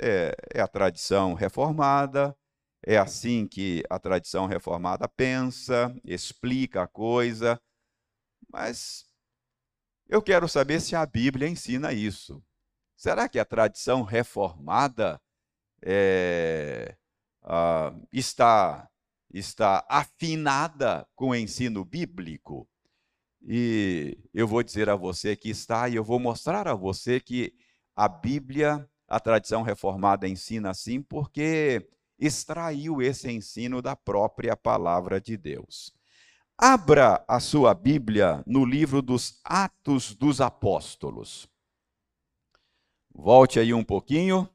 é, 0.00 0.36
é 0.54 0.60
a 0.60 0.68
tradição 0.68 1.34
reformada, 1.34 2.36
é 2.84 2.96
assim 2.96 3.46
que 3.46 3.82
a 3.88 3.98
tradição 3.98 4.46
reformada 4.46 5.08
pensa, 5.08 5.94
explica 6.04 6.82
a 6.82 6.88
coisa, 6.88 7.60
mas 8.50 9.04
eu 10.08 10.20
quero 10.20 10.48
saber 10.48 10.80
se 10.80 10.94
a 10.96 11.06
Bíblia 11.06 11.48
ensina 11.48 11.92
isso. 11.92 12.42
Será 12.96 13.28
que 13.28 13.38
a 13.38 13.44
tradição 13.44 14.02
reformada 14.02 15.20
é, 15.82 16.96
uh, 17.42 18.06
está, 18.12 18.88
está 19.32 19.84
afinada 19.88 21.06
com 21.14 21.30
o 21.30 21.34
ensino 21.34 21.84
bíblico? 21.84 22.68
E 23.42 24.18
eu 24.32 24.46
vou 24.46 24.62
dizer 24.62 24.88
a 24.88 24.94
você 24.94 25.34
que 25.34 25.50
está, 25.50 25.88
e 25.88 25.96
eu 25.96 26.04
vou 26.04 26.20
mostrar 26.20 26.68
a 26.68 26.74
você 26.74 27.18
que 27.18 27.52
a 27.96 28.08
Bíblia, 28.08 28.88
a 29.08 29.18
tradição 29.18 29.62
reformada 29.62 30.28
ensina 30.28 30.70
assim, 30.70 31.02
porque 31.02 31.88
extraiu 32.24 33.02
esse 33.02 33.28
ensino 33.30 33.82
da 33.82 33.96
própria 33.96 34.56
palavra 34.56 35.20
de 35.20 35.36
Deus. 35.36 35.92
Abra 36.56 37.24
a 37.26 37.40
sua 37.40 37.74
Bíblia 37.74 38.44
no 38.46 38.64
livro 38.64 39.02
dos 39.02 39.40
Atos 39.42 40.14
dos 40.14 40.40
Apóstolos. 40.40 41.48
Volte 43.12 43.58
aí 43.58 43.74
um 43.74 43.82
pouquinho. 43.82 44.48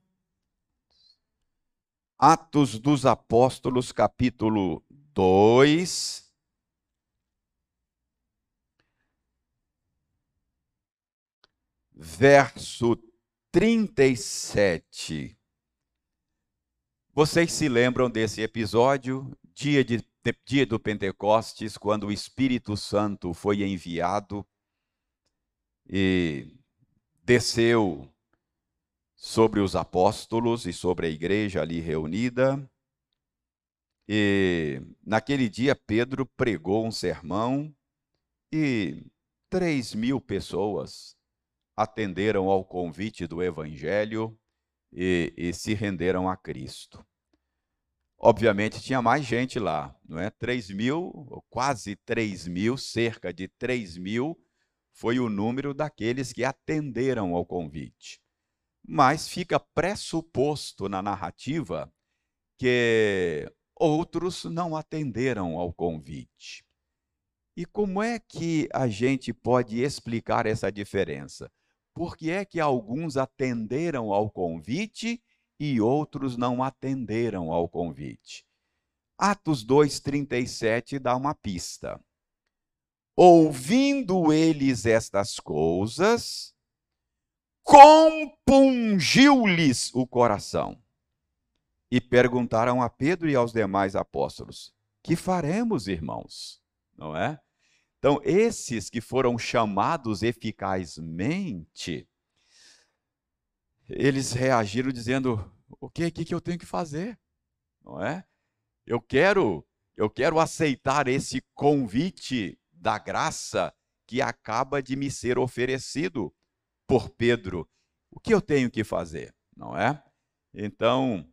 Atos 2.17 2.80
dos 2.80 3.06
Apóstolos, 3.06 3.91
capítulo 3.91 4.82
2. 4.89 6.25
Verso 11.93 12.97
37. 13.51 15.37
Vocês 17.17 17.51
se 17.51 17.67
lembram 17.67 18.12
desse 18.12 18.43
episódio, 18.43 19.36
dia, 19.51 19.84
de, 19.84 20.06
dia 20.45 20.67
do 20.67 20.80
Pentecostes, 20.80 21.75
quando 21.75 22.06
o 22.06 22.12
Espírito 22.12 22.77
Santo 22.77 23.34
foi 23.34 23.63
enviado 23.63 24.45
e 25.89 26.56
desceu 27.23 28.08
sobre 29.15 29.62
os 29.62 29.75
apóstolos 29.75 30.67
e 30.67 30.71
sobre 30.71 31.08
a 31.08 31.10
igreja 31.10 31.60
ali 31.60 31.80
reunida. 31.80 32.63
E 34.08 34.80
naquele 35.03 35.49
dia 35.49 35.75
Pedro 35.75 36.23
pregou 36.23 36.86
um 36.86 36.91
sermão 36.91 37.75
e 38.53 39.03
três 39.49 39.95
mil 39.95 40.21
pessoas 40.21 41.17
atenderam 41.75 42.47
ao 42.47 42.63
convite 42.63 43.25
do 43.25 43.41
Evangelho 43.41 44.39
e, 44.91 45.34
e 45.38 45.54
se 45.54 45.73
renderam 45.73 46.30
a 46.30 46.36
Cristo. 46.36 47.06
Obviamente 48.19 48.82
tinha 48.82 49.02
mais 49.02 49.23
gente 49.23 49.60
lá, 49.60 49.95
não 50.04 50.19
é? 50.19 50.30
3 50.32 50.71
mil, 50.71 51.43
quase 51.50 51.95
3 51.97 52.47
mil, 52.47 52.76
cerca 52.76 53.32
de 53.32 53.47
3 53.47 53.97
mil, 53.97 54.38
foi 54.91 55.19
o 55.19 55.30
número 55.30 55.73
daqueles 55.73 56.34
que 56.34 56.43
atenderam 56.43 57.36
ao 57.36 57.45
convite. 57.45 58.19
Mas 58.84 59.28
fica 59.28 59.60
pressuposto 59.60 60.89
na 60.89 61.02
narrativa 61.02 61.91
que 62.58 63.47
outros 63.76 64.45
não 64.45 64.76
atenderam 64.76 65.58
ao 65.58 65.71
convite. 65.71 66.65
E 67.56 67.65
como 67.65 68.02
é 68.02 68.19
que 68.19 68.67
a 68.73 68.88
gente 68.88 69.32
pode 69.32 69.82
explicar 69.82 70.45
essa 70.45 70.71
diferença? 70.71 71.52
Por 71.97 72.15
que 72.15 72.29
é 72.29 72.45
que 72.45 72.60
alguns 72.60 73.17
atenderam 73.17 74.13
ao 74.13 74.29
convite 74.29 75.19
e 75.60 75.81
outros 75.81 76.38
não 76.38 76.62
atenderam 76.62 77.51
ao 77.51 77.67
convite? 77.67 78.45
Atos 79.17 79.65
2,37 79.65 80.99
dá 80.99 81.15
uma 81.15 81.33
pista. 81.33 81.99
Ouvindo 83.15 84.31
eles 84.31 84.86
estas 84.86 85.39
coisas, 85.39 86.53
compungiu-lhes 87.63 89.91
o 89.95 90.05
coração. 90.05 90.79
E 91.89 91.99
perguntaram 91.99 92.79
a 92.79 92.91
Pedro 92.91 93.27
e 93.27 93.36
aos 93.36 93.51
demais 93.51 93.95
apóstolos: 93.95 94.71
Que 95.01 95.15
faremos, 95.15 95.88
irmãos? 95.88 96.62
Não 96.95 97.17
é? 97.17 97.41
Então, 97.99 98.19
esses 98.23 98.89
que 98.89 99.01
foram 99.01 99.38
chamados 99.38 100.21
eficazmente, 100.21 102.07
eles 103.89 104.33
reagiram 104.33 104.91
dizendo: 104.91 105.51
o 105.79 105.89
que, 105.89 106.10
que, 106.12 106.25
que 106.25 106.33
eu 106.33 106.41
tenho 106.41 106.60
que 106.60 106.65
fazer? 106.65 107.19
Não 107.83 108.01
é? 108.01 108.25
Eu 108.86 109.01
quero, 109.01 109.65
eu 109.95 110.10
quero 110.10 110.39
aceitar 110.39 111.07
esse 111.07 111.41
convite 111.53 112.60
da 112.71 112.99
graça 112.99 113.73
que 114.05 114.21
acaba 114.21 114.81
de 114.81 114.95
me 114.95 115.10
ser 115.12 115.38
oferecido 115.38 116.33
por 116.88 117.10
Pedro. 117.10 117.67
O 118.12 118.19
que 118.19 118.33
eu 118.33 118.41
tenho 118.41 118.71
que 118.71 118.83
fazer? 118.83 119.36
Não 119.55 119.77
é? 119.77 120.01
Então, 120.53 121.27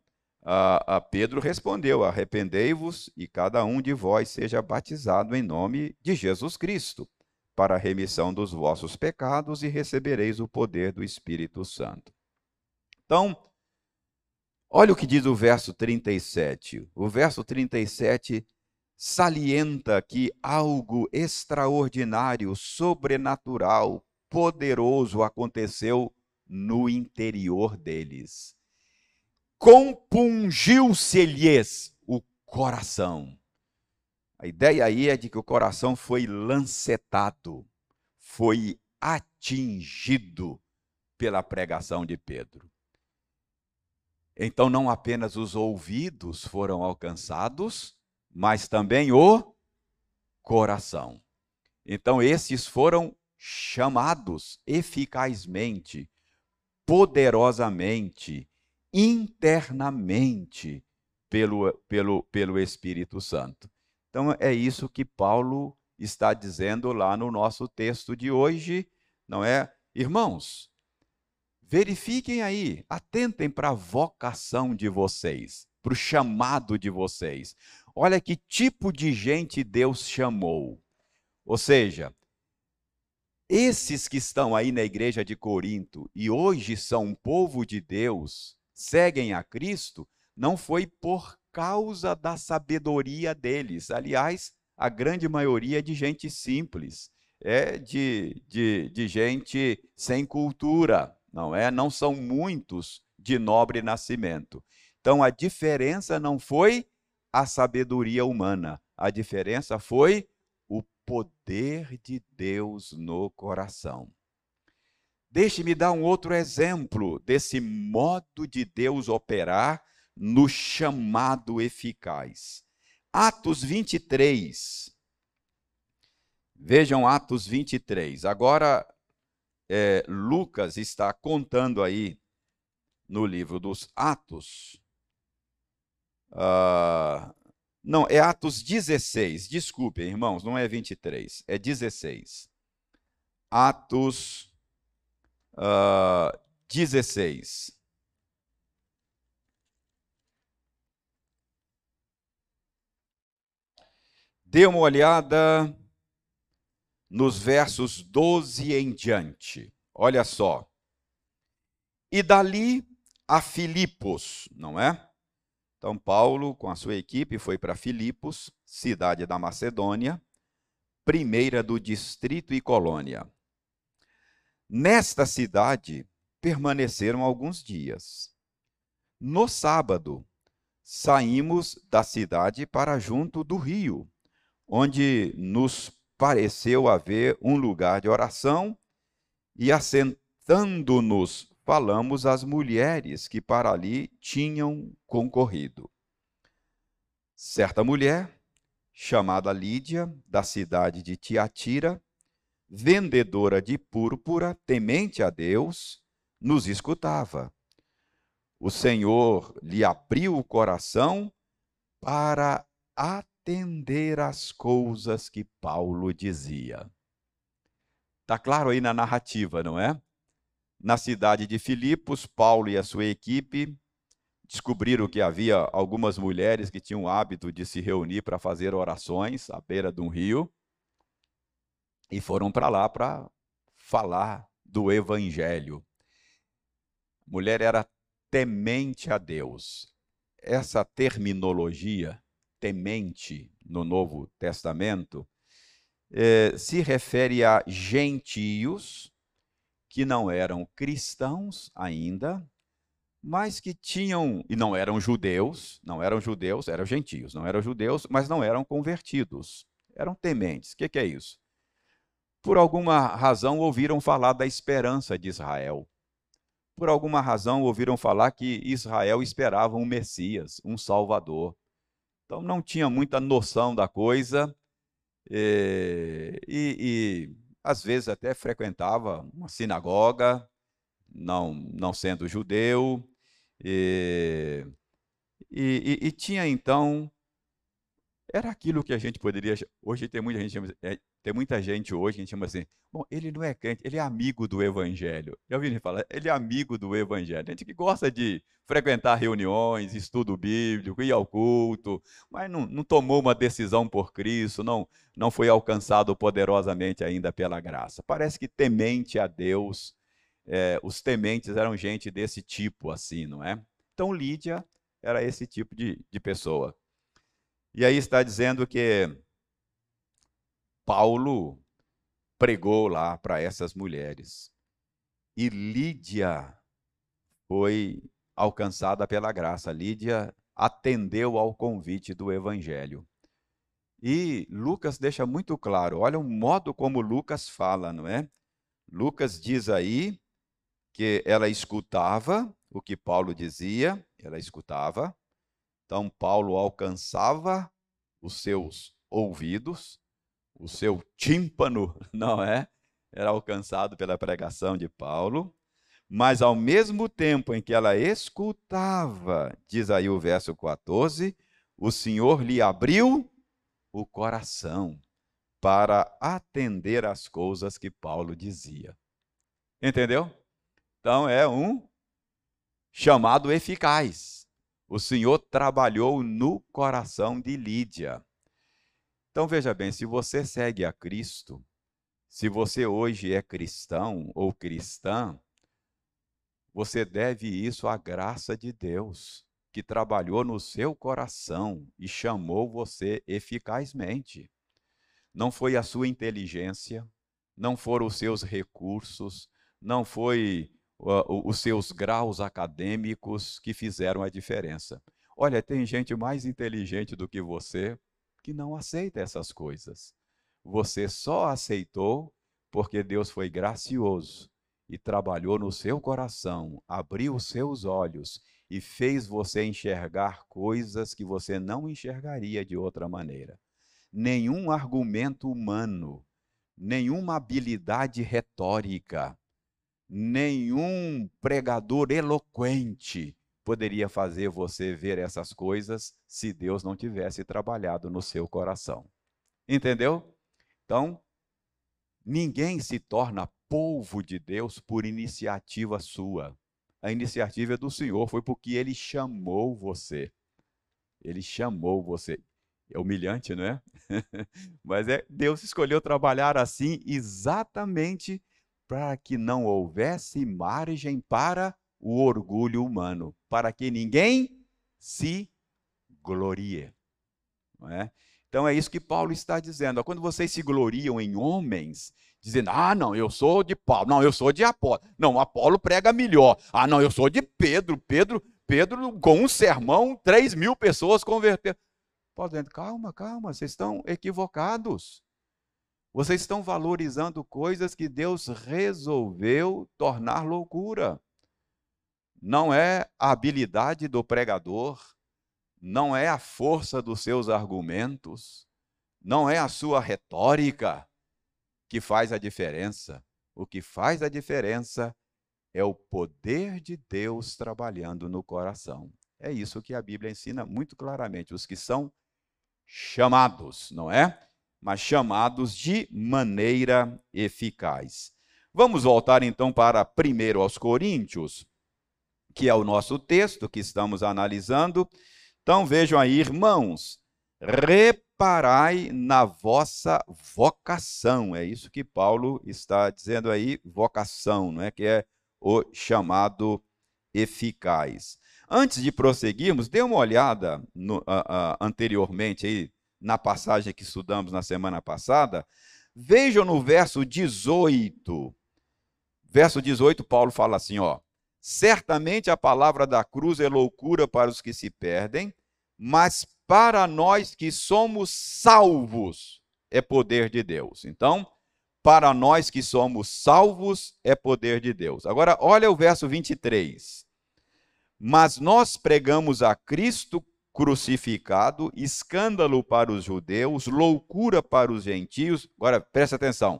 a, 0.44 0.96
a 0.96 1.00
Pedro 1.00 1.40
respondeu: 1.40 2.04
Arrependei-vos 2.04 3.10
e 3.16 3.26
cada 3.26 3.64
um 3.64 3.80
de 3.80 3.94
vós 3.94 4.28
seja 4.28 4.60
batizado 4.60 5.34
em 5.34 5.42
nome 5.42 5.96
de 6.02 6.14
Jesus 6.14 6.56
Cristo, 6.58 7.08
para 7.56 7.76
a 7.76 7.78
remissão 7.78 8.32
dos 8.32 8.52
vossos 8.52 8.94
pecados 8.94 9.62
e 9.62 9.68
recebereis 9.68 10.40
o 10.40 10.46
poder 10.46 10.92
do 10.92 11.02
Espírito 11.02 11.64
Santo. 11.64 12.12
Então, 13.06 13.36
olha 14.68 14.92
o 14.92 14.96
que 14.96 15.06
diz 15.06 15.24
o 15.24 15.34
verso 15.34 15.72
37. 15.72 16.86
O 16.94 17.08
verso 17.08 17.42
37 17.42 18.46
salienta 18.96 20.00
que 20.02 20.30
algo 20.42 21.08
extraordinário, 21.10 22.54
sobrenatural, 22.54 24.04
poderoso 24.28 25.22
aconteceu 25.22 26.14
no 26.46 26.88
interior 26.88 27.76
deles 27.76 28.54
compungiu-se-lhes 29.58 31.94
o 32.06 32.20
coração. 32.44 33.38
A 34.38 34.46
ideia 34.46 34.84
aí 34.84 35.08
é 35.08 35.16
de 35.16 35.30
que 35.30 35.38
o 35.38 35.42
coração 35.42 35.96
foi 35.96 36.26
lancetado, 36.26 37.66
foi 38.18 38.78
atingido 39.00 40.60
pela 41.16 41.42
pregação 41.42 42.04
de 42.04 42.16
Pedro. 42.16 42.70
Então, 44.36 44.68
não 44.68 44.90
apenas 44.90 45.36
os 45.36 45.54
ouvidos 45.54 46.44
foram 46.44 46.82
alcançados, 46.82 47.96
mas 48.34 48.66
também 48.66 49.12
o 49.12 49.54
coração. 50.42 51.22
Então, 51.86 52.22
esses 52.22 52.66
foram 52.66 53.14
chamados 53.36 54.60
eficazmente, 54.66 56.10
poderosamente, 56.84 58.48
internamente 58.94 60.84
pelo, 61.28 61.72
pelo, 61.88 62.22
pelo 62.30 62.58
Espírito 62.60 63.20
Santo. 63.20 63.68
Então, 64.08 64.36
é 64.38 64.52
isso 64.52 64.88
que 64.88 65.04
Paulo 65.04 65.76
está 65.98 66.32
dizendo 66.32 66.92
lá 66.92 67.16
no 67.16 67.28
nosso 67.32 67.66
texto 67.66 68.16
de 68.16 68.30
hoje, 68.30 68.88
não 69.26 69.44
é? 69.44 69.74
Irmãos, 69.92 70.70
verifiquem 71.60 72.40
aí, 72.40 72.84
atentem 72.88 73.50
para 73.50 73.70
a 73.70 73.74
vocação 73.74 74.74
de 74.76 74.88
vocês, 74.88 75.66
para 75.82 75.92
o 75.92 75.96
chamado 75.96 76.78
de 76.78 76.88
vocês. 76.88 77.56
Olha 77.96 78.20
que 78.20 78.36
tipo 78.36 78.92
de 78.92 79.12
gente 79.12 79.64
Deus 79.64 80.06
chamou. 80.06 80.80
Ou 81.44 81.58
seja, 81.58 82.14
esses 83.48 84.06
que 84.06 84.16
estão 84.16 84.54
aí 84.54 84.70
na 84.70 84.82
igreja 84.82 85.24
de 85.24 85.36
Corinto 85.36 86.08
e 86.14 86.30
hoje 86.30 86.76
são 86.76 87.06
um 87.06 87.14
povo 87.14 87.66
de 87.66 87.80
Deus, 87.80 88.56
seguem 88.74 89.32
a 89.32 89.42
Cristo 89.42 90.06
não 90.36 90.56
foi 90.56 90.86
por 90.86 91.38
causa 91.52 92.14
da 92.14 92.36
sabedoria 92.36 93.34
deles. 93.34 93.90
Aliás, 93.90 94.52
a 94.76 94.88
grande 94.88 95.28
maioria 95.28 95.78
é 95.78 95.82
de 95.82 95.94
gente 95.94 96.28
simples, 96.28 97.10
é 97.40 97.78
de, 97.78 98.42
de, 98.48 98.90
de 98.90 99.06
gente 99.06 99.80
sem 99.96 100.26
cultura, 100.26 101.16
não 101.32 101.54
é? 101.54 101.70
Não 101.70 101.88
são 101.88 102.14
muitos 102.14 103.00
de 103.18 103.38
nobre 103.38 103.80
nascimento. 103.82 104.62
Então 105.00 105.22
a 105.22 105.30
diferença 105.30 106.18
não 106.18 106.38
foi 106.38 106.86
a 107.32 107.46
sabedoria 107.46 108.24
humana, 108.24 108.80
a 108.96 109.10
diferença 109.10 109.78
foi 109.78 110.28
o 110.68 110.82
poder 111.04 111.98
de 112.02 112.22
Deus 112.32 112.92
no 112.92 113.30
coração. 113.30 114.10
Deixe-me 115.34 115.74
dar 115.74 115.90
um 115.90 116.04
outro 116.04 116.32
exemplo 116.32 117.18
desse 117.18 117.58
modo 117.58 118.46
de 118.46 118.64
Deus 118.64 119.08
operar 119.08 119.84
no 120.16 120.48
chamado 120.48 121.60
eficaz. 121.60 122.64
Atos 123.12 123.60
23. 123.60 124.94
Vejam 126.54 127.04
Atos 127.04 127.48
23. 127.48 128.24
Agora, 128.24 128.86
é, 129.68 130.04
Lucas 130.06 130.76
está 130.76 131.12
contando 131.12 131.82
aí 131.82 132.16
no 133.08 133.26
livro 133.26 133.58
dos 133.58 133.90
Atos. 133.96 134.80
Uh, 136.30 137.34
não, 137.82 138.06
é 138.08 138.20
Atos 138.20 138.62
16. 138.62 139.48
Desculpem, 139.48 140.06
irmãos, 140.06 140.44
não 140.44 140.56
é 140.56 140.68
23, 140.68 141.42
é 141.48 141.58
16. 141.58 142.48
Atos 143.50 144.53
uh, 145.56 146.32
ah, 146.32 146.40
16. 146.68 147.72
Dê 154.44 154.66
uma 154.66 154.78
olhada 154.78 155.76
nos 157.10 157.38
versos 157.38 158.02
12 158.02 158.72
em 158.72 158.92
diante. 158.92 159.72
Olha 159.92 160.24
só. 160.24 160.68
E 162.10 162.22
dali 162.22 162.86
a 163.26 163.40
Filipos, 163.40 164.48
não 164.54 164.78
é? 164.78 165.10
Então, 165.78 165.98
Paulo, 165.98 166.54
com 166.54 166.70
a 166.70 166.76
sua 166.76 166.94
equipe, 166.94 167.38
foi 167.38 167.58
para 167.58 167.74
Filipos, 167.74 168.50
cidade 168.64 169.26
da 169.26 169.38
Macedônia, 169.38 170.22
primeira 171.04 171.62
do 171.62 171.78
distrito 171.78 172.54
e 172.54 172.60
colônia. 172.60 173.30
Nesta 174.68 175.26
cidade 175.26 176.06
permaneceram 176.40 177.22
alguns 177.22 177.62
dias. 177.62 178.34
No 179.20 179.46
sábado, 179.46 180.26
saímos 180.82 181.78
da 181.88 182.02
cidade 182.02 182.66
para 182.66 182.98
junto 182.98 183.44
do 183.44 183.56
rio, 183.56 184.10
onde 184.66 185.34
nos 185.36 185.90
pareceu 186.16 186.88
haver 186.88 187.38
um 187.42 187.56
lugar 187.56 188.00
de 188.00 188.08
oração, 188.08 188.76
e 189.56 189.70
assentando-nos, 189.70 191.52
falamos 191.64 192.26
às 192.26 192.42
mulheres 192.42 193.28
que 193.28 193.40
para 193.40 193.70
ali 193.70 194.08
tinham 194.20 194.92
concorrido. 195.06 195.90
Certa 197.34 197.84
mulher, 197.84 198.38
chamada 198.92 199.52
Lídia, 199.52 200.12
da 200.26 200.42
cidade 200.42 201.02
de 201.02 201.16
Tiatira, 201.16 202.02
vendedora 202.76 203.62
de 203.62 203.78
púrpura, 203.78 204.58
temente 204.66 205.22
a 205.22 205.30
Deus, 205.30 206.02
nos 206.40 206.66
escutava. 206.66 207.52
O 208.58 208.68
Senhor 208.68 209.54
lhe 209.62 209.84
abriu 209.84 210.36
o 210.36 210.42
coração 210.42 211.32
para 212.00 212.66
atender 212.96 214.18
às 214.18 214.50
coisas 214.50 215.28
que 215.28 215.44
Paulo 215.60 216.12
dizia. 216.12 216.90
Está 218.22 218.38
claro 218.38 218.70
aí 218.70 218.80
na 218.80 218.92
narrativa, 218.92 219.62
não 219.62 219.78
é? 219.78 220.00
Na 220.80 220.96
cidade 220.96 221.46
de 221.46 221.58
Filipos, 221.58 222.26
Paulo 222.26 222.68
e 222.68 222.76
a 222.76 222.82
sua 222.82 223.04
equipe 223.04 223.78
descobriram 224.46 225.08
que 225.08 225.20
havia 225.20 225.56
algumas 225.72 226.18
mulheres 226.18 226.70
que 226.70 226.80
tinham 226.80 227.04
o 227.04 227.08
hábito 227.08 227.52
de 227.52 227.64
se 227.64 227.80
reunir 227.80 228.22
para 228.22 228.38
fazer 228.38 228.74
orações 228.74 229.48
à 229.50 229.60
beira 229.60 229.92
de 229.92 230.00
um 230.00 230.08
rio 230.08 230.52
e 232.10 232.20
foram 232.20 232.50
para 232.50 232.68
lá 232.68 232.88
para 232.88 233.28
falar 233.76 234.48
do 234.64 234.90
evangelho. 234.90 235.84
A 237.26 237.30
mulher 237.30 237.60
era 237.60 237.88
temente 238.30 239.10
a 239.12 239.18
Deus. 239.18 239.94
Essa 240.42 240.84
terminologia, 240.84 242.22
temente, 242.60 243.50
no 243.64 243.84
Novo 243.84 244.30
Testamento, 244.38 245.26
eh, 246.10 246.56
se 246.58 246.80
refere 246.80 247.44
a 247.44 247.62
gentios 247.66 249.12
que 249.88 250.04
não 250.04 250.30
eram 250.30 250.68
cristãos 250.74 251.70
ainda, 251.74 252.44
mas 253.22 253.58
que 253.58 253.72
tinham, 253.72 254.44
e 254.50 254.56
não 254.56 254.76
eram 254.76 255.00
judeus, 255.00 255.80
não 255.82 256.02
eram 256.02 256.20
judeus, 256.20 256.68
eram 256.68 256.84
gentios, 256.84 257.32
não 257.32 257.46
eram 257.46 257.62
judeus, 257.62 258.06
mas 258.10 258.28
não 258.28 258.42
eram 258.42 258.64
convertidos, 258.64 259.66
eram 259.96 260.14
tementes. 260.14 260.72
O 260.72 260.76
que, 260.76 260.88
que 260.88 260.98
é 260.98 261.06
isso? 261.06 261.38
Por 262.44 262.58
alguma 262.58 263.06
razão 263.06 263.58
ouviram 263.58 264.02
falar 264.02 264.34
da 264.34 264.46
esperança 264.46 265.18
de 265.18 265.28
Israel. 265.28 265.88
Por 266.76 266.90
alguma 266.90 267.22
razão 267.22 267.62
ouviram 267.62 267.96
falar 267.96 268.30
que 268.32 268.60
Israel 268.62 269.22
esperava 269.22 269.76
um 269.76 269.86
Messias, 269.86 270.60
um 270.62 270.76
Salvador. 270.76 271.56
Então 272.26 272.42
não 272.42 272.60
tinha 272.60 272.90
muita 272.90 273.18
noção 273.18 273.74
da 273.74 273.88
coisa 273.88 274.54
e, 275.30 276.38
eh, 276.38 276.40
e, 276.46 276.76
e 276.78 277.36
às 277.62 277.82
vezes 277.82 278.10
até 278.10 278.34
frequentava 278.34 279.22
uma 279.32 279.48
sinagoga, 279.48 280.46
não, 281.08 281.54
não 281.54 281.94
sendo 281.94 282.28
judeu, 282.28 283.02
e, 283.64 284.66
e, 285.50 285.98
e, 286.02 286.12
tinha 286.12 286.46
então. 286.46 287.10
Era 288.32 288.50
aquilo 288.50 288.84
que 288.84 288.92
a 288.92 288.98
gente 288.98 289.18
poderia. 289.18 289.54
Hoje 289.80 290.08
tem 290.08 290.20
muita 290.20 290.40
gente 290.46 290.58
Tem 291.24 291.32
muita 291.32 291.62
gente 291.62 291.94
hoje 291.94 292.16
que 292.16 292.20
a 292.20 292.24
gente 292.24 292.30
chama 292.30 292.44
assim, 292.44 292.66
bom, 292.92 293.02
ele 293.10 293.32
não 293.32 293.42
é 293.42 293.54
crente, 293.54 293.80
ele 293.82 293.96
é 293.96 294.00
amigo 294.00 294.46
do 294.46 294.62
evangelho. 294.62 295.34
Já 295.48 295.56
ouvi 295.56 295.68
ele 295.68 295.80
falar, 295.80 296.04
ele 296.10 296.28
é 296.28 296.30
amigo 296.30 296.76
do 296.76 296.94
evangelho. 296.94 297.46
Gente 297.48 297.64
que 297.64 297.72
gosta 297.72 298.12
de 298.12 298.44
frequentar 298.66 299.14
reuniões, 299.14 299.94
estudo 299.94 300.36
bíblico, 300.36 301.02
ir 301.02 301.12
ao 301.12 301.24
culto, 301.24 302.02
mas 302.30 302.50
não, 302.50 302.66
não 302.66 302.84
tomou 302.84 303.20
uma 303.20 303.34
decisão 303.34 303.88
por 303.88 304.12
Cristo, 304.12 304.62
não, 304.62 304.86
não 305.16 305.30
foi 305.30 305.48
alcançado 305.48 306.14
poderosamente 306.14 307.02
ainda 307.02 307.32
pela 307.32 307.58
graça. 307.58 308.02
Parece 308.02 308.38
que 308.38 308.46
temente 308.46 309.18
a 309.18 309.26
Deus, 309.26 309.96
é, 310.46 310.78
os 310.82 311.00
tementes 311.00 311.56
eram 311.56 311.74
gente 311.74 312.10
desse 312.10 312.42
tipo 312.42 312.90
assim, 312.90 313.26
não 313.26 313.42
é? 313.42 313.58
Então 313.94 314.12
Lídia 314.12 314.62
era 315.02 315.24
esse 315.24 315.46
tipo 315.46 315.74
de, 315.74 315.98
de 316.10 316.20
pessoa. 316.20 316.76
E 317.74 317.82
aí 317.82 317.96
está 317.96 318.22
dizendo 318.22 318.66
que 318.66 319.08
Paulo 320.84 321.58
pregou 322.38 322.88
lá 322.88 323.16
para 323.16 323.40
essas 323.40 323.74
mulheres. 323.74 324.50
E 325.36 325.48
Lídia 325.48 326.56
foi 327.48 328.02
alcançada 328.36 329.06
pela 329.06 329.32
graça. 329.32 329.72
Lídia 329.72 330.34
atendeu 330.54 331.38
ao 331.38 331.54
convite 331.54 332.14
do 332.14 332.32
evangelho. 332.32 333.06
E 334.02 334.46
Lucas 334.50 334.98
deixa 334.98 335.24
muito 335.24 335.56
claro, 335.56 336.00
olha 336.00 336.18
o 336.18 336.22
modo 336.22 336.74
como 336.74 337.00
Lucas 337.00 337.48
fala, 337.48 337.90
não 337.90 338.06
é? 338.06 338.28
Lucas 338.92 339.40
diz 339.40 339.70
aí 339.70 340.20
que 340.92 341.22
ela 341.24 341.48
escutava 341.48 342.54
o 342.70 342.82
que 342.82 342.96
Paulo 342.96 343.34
dizia, 343.34 344.06
ela 344.18 344.38
escutava. 344.38 345.16
Então 345.86 346.10
Paulo 346.10 346.56
alcançava 346.56 347.72
os 348.20 348.42
seus 348.42 348.94
ouvidos 349.10 349.98
o 350.58 350.68
seu 350.68 351.02
tímpano, 351.16 351.94
não 352.12 352.42
é? 352.42 352.68
Era 353.12 353.30
alcançado 353.30 353.96
pela 353.96 354.18
pregação 354.18 354.76
de 354.76 354.88
Paulo, 354.88 355.54
mas 356.08 356.42
ao 356.42 356.54
mesmo 356.54 357.08
tempo 357.08 357.54
em 357.54 357.62
que 357.62 357.72
ela 357.72 357.96
escutava, 357.96 359.56
diz 359.68 359.90
aí 359.90 360.08
o 360.08 360.18
verso 360.18 360.54
14, 360.54 361.36
o 361.76 361.90
Senhor 361.90 362.42
lhe 362.42 362.60
abriu 362.60 363.30
o 363.92 364.04
coração 364.04 364.98
para 365.60 366.14
atender 366.20 367.04
às 367.06 367.28
coisas 367.28 367.78
que 367.78 367.90
Paulo 367.90 368.36
dizia. 368.36 368.96
Entendeu? 369.80 370.30
Então 371.00 371.28
é 371.28 371.46
um 371.48 371.88
chamado 372.92 373.50
eficaz. 373.50 374.46
O 374.88 374.98
Senhor 374.98 375.38
trabalhou 375.38 376.22
no 376.22 376.60
coração 376.72 377.40
de 377.40 377.56
Lídia. 377.56 378.24
Então 379.34 379.48
veja 379.48 379.74
bem, 379.74 379.90
se 379.90 380.06
você 380.06 380.46
segue 380.46 380.84
a 380.84 380.92
Cristo, 380.92 381.60
se 382.28 382.48
você 382.48 382.86
hoje 382.86 383.34
é 383.34 383.42
cristão 383.42 384.30
ou 384.32 384.54
cristã, 384.54 385.36
você 386.72 387.04
deve 387.04 387.48
isso 387.48 387.88
à 387.88 387.96
graça 387.96 388.56
de 388.56 388.72
Deus, 388.72 389.44
que 389.72 389.82
trabalhou 389.82 390.44
no 390.44 390.60
seu 390.60 390.94
coração 390.94 391.84
e 391.98 392.06
chamou 392.06 392.70
você 392.70 393.24
eficazmente. 393.26 394.48
Não 395.34 395.50
foi 395.50 395.74
a 395.74 395.82
sua 395.82 396.06
inteligência, 396.06 397.04
não 397.56 397.76
foram 397.76 398.06
os 398.06 398.14
seus 398.14 398.44
recursos, 398.44 399.48
não 399.80 400.04
foi 400.04 400.70
uh, 401.00 401.42
os 401.44 401.58
seus 401.58 401.90
graus 401.90 402.38
acadêmicos 402.38 403.58
que 403.58 403.74
fizeram 403.74 404.22
a 404.22 404.28
diferença. 404.28 405.02
Olha, 405.36 405.60
tem 405.60 405.84
gente 405.84 406.14
mais 406.14 406.44
inteligente 406.44 407.16
do 407.16 407.28
que 407.28 407.42
você, 407.42 407.98
que 408.44 408.52
não 408.52 408.76
aceita 408.76 409.20
essas 409.20 409.50
coisas. 409.50 410.14
Você 410.62 411.08
só 411.08 411.46
aceitou 411.46 412.30
porque 412.70 413.02
Deus 413.02 413.30
foi 413.30 413.48
gracioso 413.48 414.50
e 414.86 414.98
trabalhou 414.98 415.58
no 415.58 415.72
seu 415.72 415.98
coração, 415.98 416.82
abriu 416.86 417.34
os 417.34 417.48
seus 417.48 417.86
olhos 417.86 418.42
e 418.68 418.82
fez 418.82 419.26
você 419.26 419.64
enxergar 419.64 420.44
coisas 420.46 421.14
que 421.14 421.24
você 421.24 421.58
não 421.58 421.88
enxergaria 421.88 422.62
de 422.66 422.76
outra 422.76 423.08
maneira. 423.08 423.58
Nenhum 424.12 424.70
argumento 424.70 425.50
humano, 425.50 426.22
nenhuma 426.76 427.36
habilidade 427.36 428.22
retórica, 428.22 429.38
nenhum 430.06 431.30
pregador 431.40 432.12
eloquente 432.12 433.34
poderia 433.64 434.08
fazer 434.08 434.48
você 434.48 434.94
ver 434.94 435.18
essas 435.18 435.52
coisas 435.52 436.14
se 436.26 436.52
Deus 436.52 436.84
não 436.84 436.94
tivesse 436.94 437.44
trabalhado 437.44 438.10
no 438.10 438.20
seu 438.20 438.46
coração. 438.46 439.08
Entendeu? 439.66 440.36
Então, 440.84 441.20
ninguém 442.24 442.78
se 442.78 442.98
torna 442.98 443.50
povo 443.68 444.22
de 444.22 444.38
Deus 444.38 444.78
por 444.78 445.06
iniciativa 445.06 445.98
sua. 445.98 446.56
A 447.02 447.10
iniciativa 447.10 447.74
é 447.74 447.76
do 447.76 447.90
Senhor, 447.90 448.28
foi 448.28 448.42
porque 448.42 448.74
ele 448.74 448.94
chamou 448.94 449.74
você. 449.74 450.30
Ele 451.22 451.42
chamou 451.42 452.02
você. 452.02 452.38
É 452.92 452.98
humilhante, 452.98 453.54
não 453.54 453.64
é? 453.64 453.82
Mas 454.84 455.08
é 455.08 455.24
Deus 455.28 455.62
escolheu 455.62 456.00
trabalhar 456.00 456.58
assim 456.58 457.00
exatamente 457.06 458.42
para 458.86 459.16
que 459.16 459.38
não 459.38 459.64
houvesse 459.64 460.44
margem 460.44 461.20
para 461.20 461.74
o 462.04 462.22
orgulho 462.22 462.84
humano, 462.84 463.34
para 463.48 463.72
que 463.72 463.90
ninguém 463.90 464.62
se 464.98 465.50
glorie. 466.22 466.92
É? 467.90 468.10
Então 468.46 468.68
é 468.68 468.74
isso 468.74 468.90
que 468.90 469.00
Paulo 469.00 469.32
está 469.32 469.58
dizendo. 469.58 470.04
Quando 470.04 470.20
vocês 470.20 470.52
se 470.52 470.60
gloriam 470.60 471.18
em 471.18 471.34
homens, 471.34 472.12
dizendo, 472.42 472.68
ah, 472.70 472.94
não, 472.94 473.16
eu 473.16 473.30
sou 473.30 473.64
de 473.64 473.74
Paulo, 473.74 474.06
não, 474.06 474.22
eu 474.22 474.32
sou 474.32 474.52
de 474.52 474.62
Apolo. 474.62 475.00
Não, 475.18 475.40
Apolo 475.40 475.78
prega 475.78 476.12
melhor. 476.12 476.58
Ah, 476.70 476.86
não, 476.86 477.00
eu 477.00 477.10
sou 477.10 477.30
de 477.30 477.40
Pedro. 477.40 477.96
Pedro, 477.96 478.42
Pedro 478.66 479.18
com 479.18 479.40
um 479.40 479.48
sermão, 479.48 480.14
três 480.22 480.54
mil 480.54 480.76
pessoas 480.76 481.24
converteram. 481.24 481.78
Paulo 482.34 482.50
dizendo, 482.50 482.68
calma, 482.68 483.14
calma, 483.14 483.54
vocês 483.54 483.70
estão 483.70 484.02
equivocados. 484.06 485.22
Vocês 486.12 486.42
estão 486.42 486.62
valorizando 486.62 487.42
coisas 487.42 487.94
que 487.94 488.10
Deus 488.10 488.46
resolveu 488.46 489.88
tornar 489.96 490.44
loucura 490.44 491.18
não 492.46 492.74
é 492.74 493.08
a 493.18 493.30
habilidade 493.30 494.06
do 494.06 494.22
pregador, 494.22 495.02
não 495.80 496.14
é 496.14 496.28
a 496.28 496.38
força 496.38 497.00
dos 497.00 497.22
seus 497.22 497.48
argumentos, 497.48 498.68
não 499.18 499.48
é 499.48 499.56
a 499.56 499.66
sua 499.66 499.98
retórica 499.98 501.08
que 501.88 502.02
faz 502.02 502.32
a 502.32 502.38
diferença. 502.38 503.24
O 503.54 503.66
que 503.66 503.80
faz 503.80 504.22
a 504.22 504.28
diferença 504.28 505.16
é 505.72 505.82
o 505.82 505.94
poder 505.94 506.80
de 506.80 506.98
Deus 507.08 507.56
trabalhando 507.56 508.28
no 508.28 508.42
coração. 508.42 509.10
É 509.40 509.50
isso 509.50 509.80
que 509.80 509.94
a 509.94 510.02
Bíblia 510.02 510.30
ensina 510.30 510.66
muito 510.66 510.94
claramente. 510.94 511.54
Os 511.54 511.64
que 511.64 511.76
são 511.76 512.12
chamados, 512.86 513.90
não 513.90 514.10
é? 514.10 514.38
Mas 514.82 515.00
chamados 515.00 515.74
de 515.74 516.06
maneira 516.12 517.18
eficaz. 517.32 518.34
Vamos 518.70 519.04
voltar 519.04 519.42
então 519.42 519.72
para 519.72 520.04
1 520.04 520.60
aos 520.60 520.76
Coríntios, 520.76 521.66
que 522.54 522.68
é 522.68 522.74
o 522.74 522.84
nosso 522.84 523.18
texto 523.18 523.68
que 523.68 523.80
estamos 523.80 524.22
analisando. 524.22 525.08
Então 525.62 525.84
vejam 525.84 526.18
aí, 526.18 526.38
irmãos, 526.38 527.18
reparai 527.60 529.10
na 529.12 529.44
vossa 529.44 530.22
vocação. 530.54 531.56
É 531.56 531.64
isso 531.64 531.90
que 531.90 532.04
Paulo 532.04 532.62
está 532.64 533.10
dizendo 533.10 533.50
aí, 533.50 533.80
vocação, 533.84 534.70
não 534.70 534.82
é 534.82 534.90
que 534.90 535.04
é 535.04 535.24
o 535.60 535.82
chamado 535.92 536.82
eficaz. 537.32 538.38
Antes 538.70 539.02
de 539.02 539.10
prosseguirmos, 539.10 539.88
dê 539.88 540.02
uma 540.02 540.16
olhada 540.16 540.82
no, 540.94 541.18
uh, 541.18 541.20
uh, 541.20 541.76
anteriormente 541.80 542.66
aí 542.66 542.90
na 543.20 543.38
passagem 543.38 543.92
que 543.92 544.02
estudamos 544.02 544.52
na 544.52 544.62
semana 544.62 545.00
passada. 545.00 545.66
Vejam 546.14 546.64
no 546.64 546.80
verso 546.80 547.24
18. 547.24 548.54
Verso 549.48 549.80
18, 549.80 550.22
Paulo 550.24 550.50
fala 550.50 550.76
assim, 550.76 550.98
ó: 550.98 551.20
Certamente 551.66 552.50
a 552.50 552.58
palavra 552.58 553.06
da 553.06 553.24
cruz 553.24 553.58
é 553.58 553.70
loucura 553.70 554.28
para 554.28 554.50
os 554.50 554.60
que 554.60 554.74
se 554.74 554.90
perdem, 554.90 555.50
mas 555.96 556.46
para 556.66 557.06
nós 557.06 557.54
que 557.54 557.72
somos 557.72 558.28
salvos 558.28 559.62
é 559.90 560.02
poder 560.02 560.50
de 560.50 560.62
Deus. 560.62 561.06
Então, 561.06 561.50
para 562.02 562.34
nós 562.34 562.68
que 562.68 562.82
somos 562.82 563.30
salvos 563.30 564.12
é 564.22 564.34
poder 564.34 564.78
de 564.78 564.92
Deus. 564.92 565.24
Agora, 565.24 565.56
olha 565.58 565.90
o 565.90 565.96
verso 565.96 566.28
23. 566.28 567.24
Mas 568.20 568.58
nós 568.58 568.98
pregamos 568.98 569.62
a 569.62 569.74
Cristo 569.74 570.44
crucificado, 570.70 571.90
escândalo 571.96 572.84
para 572.84 573.10
os 573.10 573.24
judeus, 573.24 573.86
loucura 573.86 574.62
para 574.62 574.92
os 574.92 575.04
gentios. 575.04 575.66
Agora, 575.78 575.98
presta 575.98 576.36
atenção. 576.36 576.78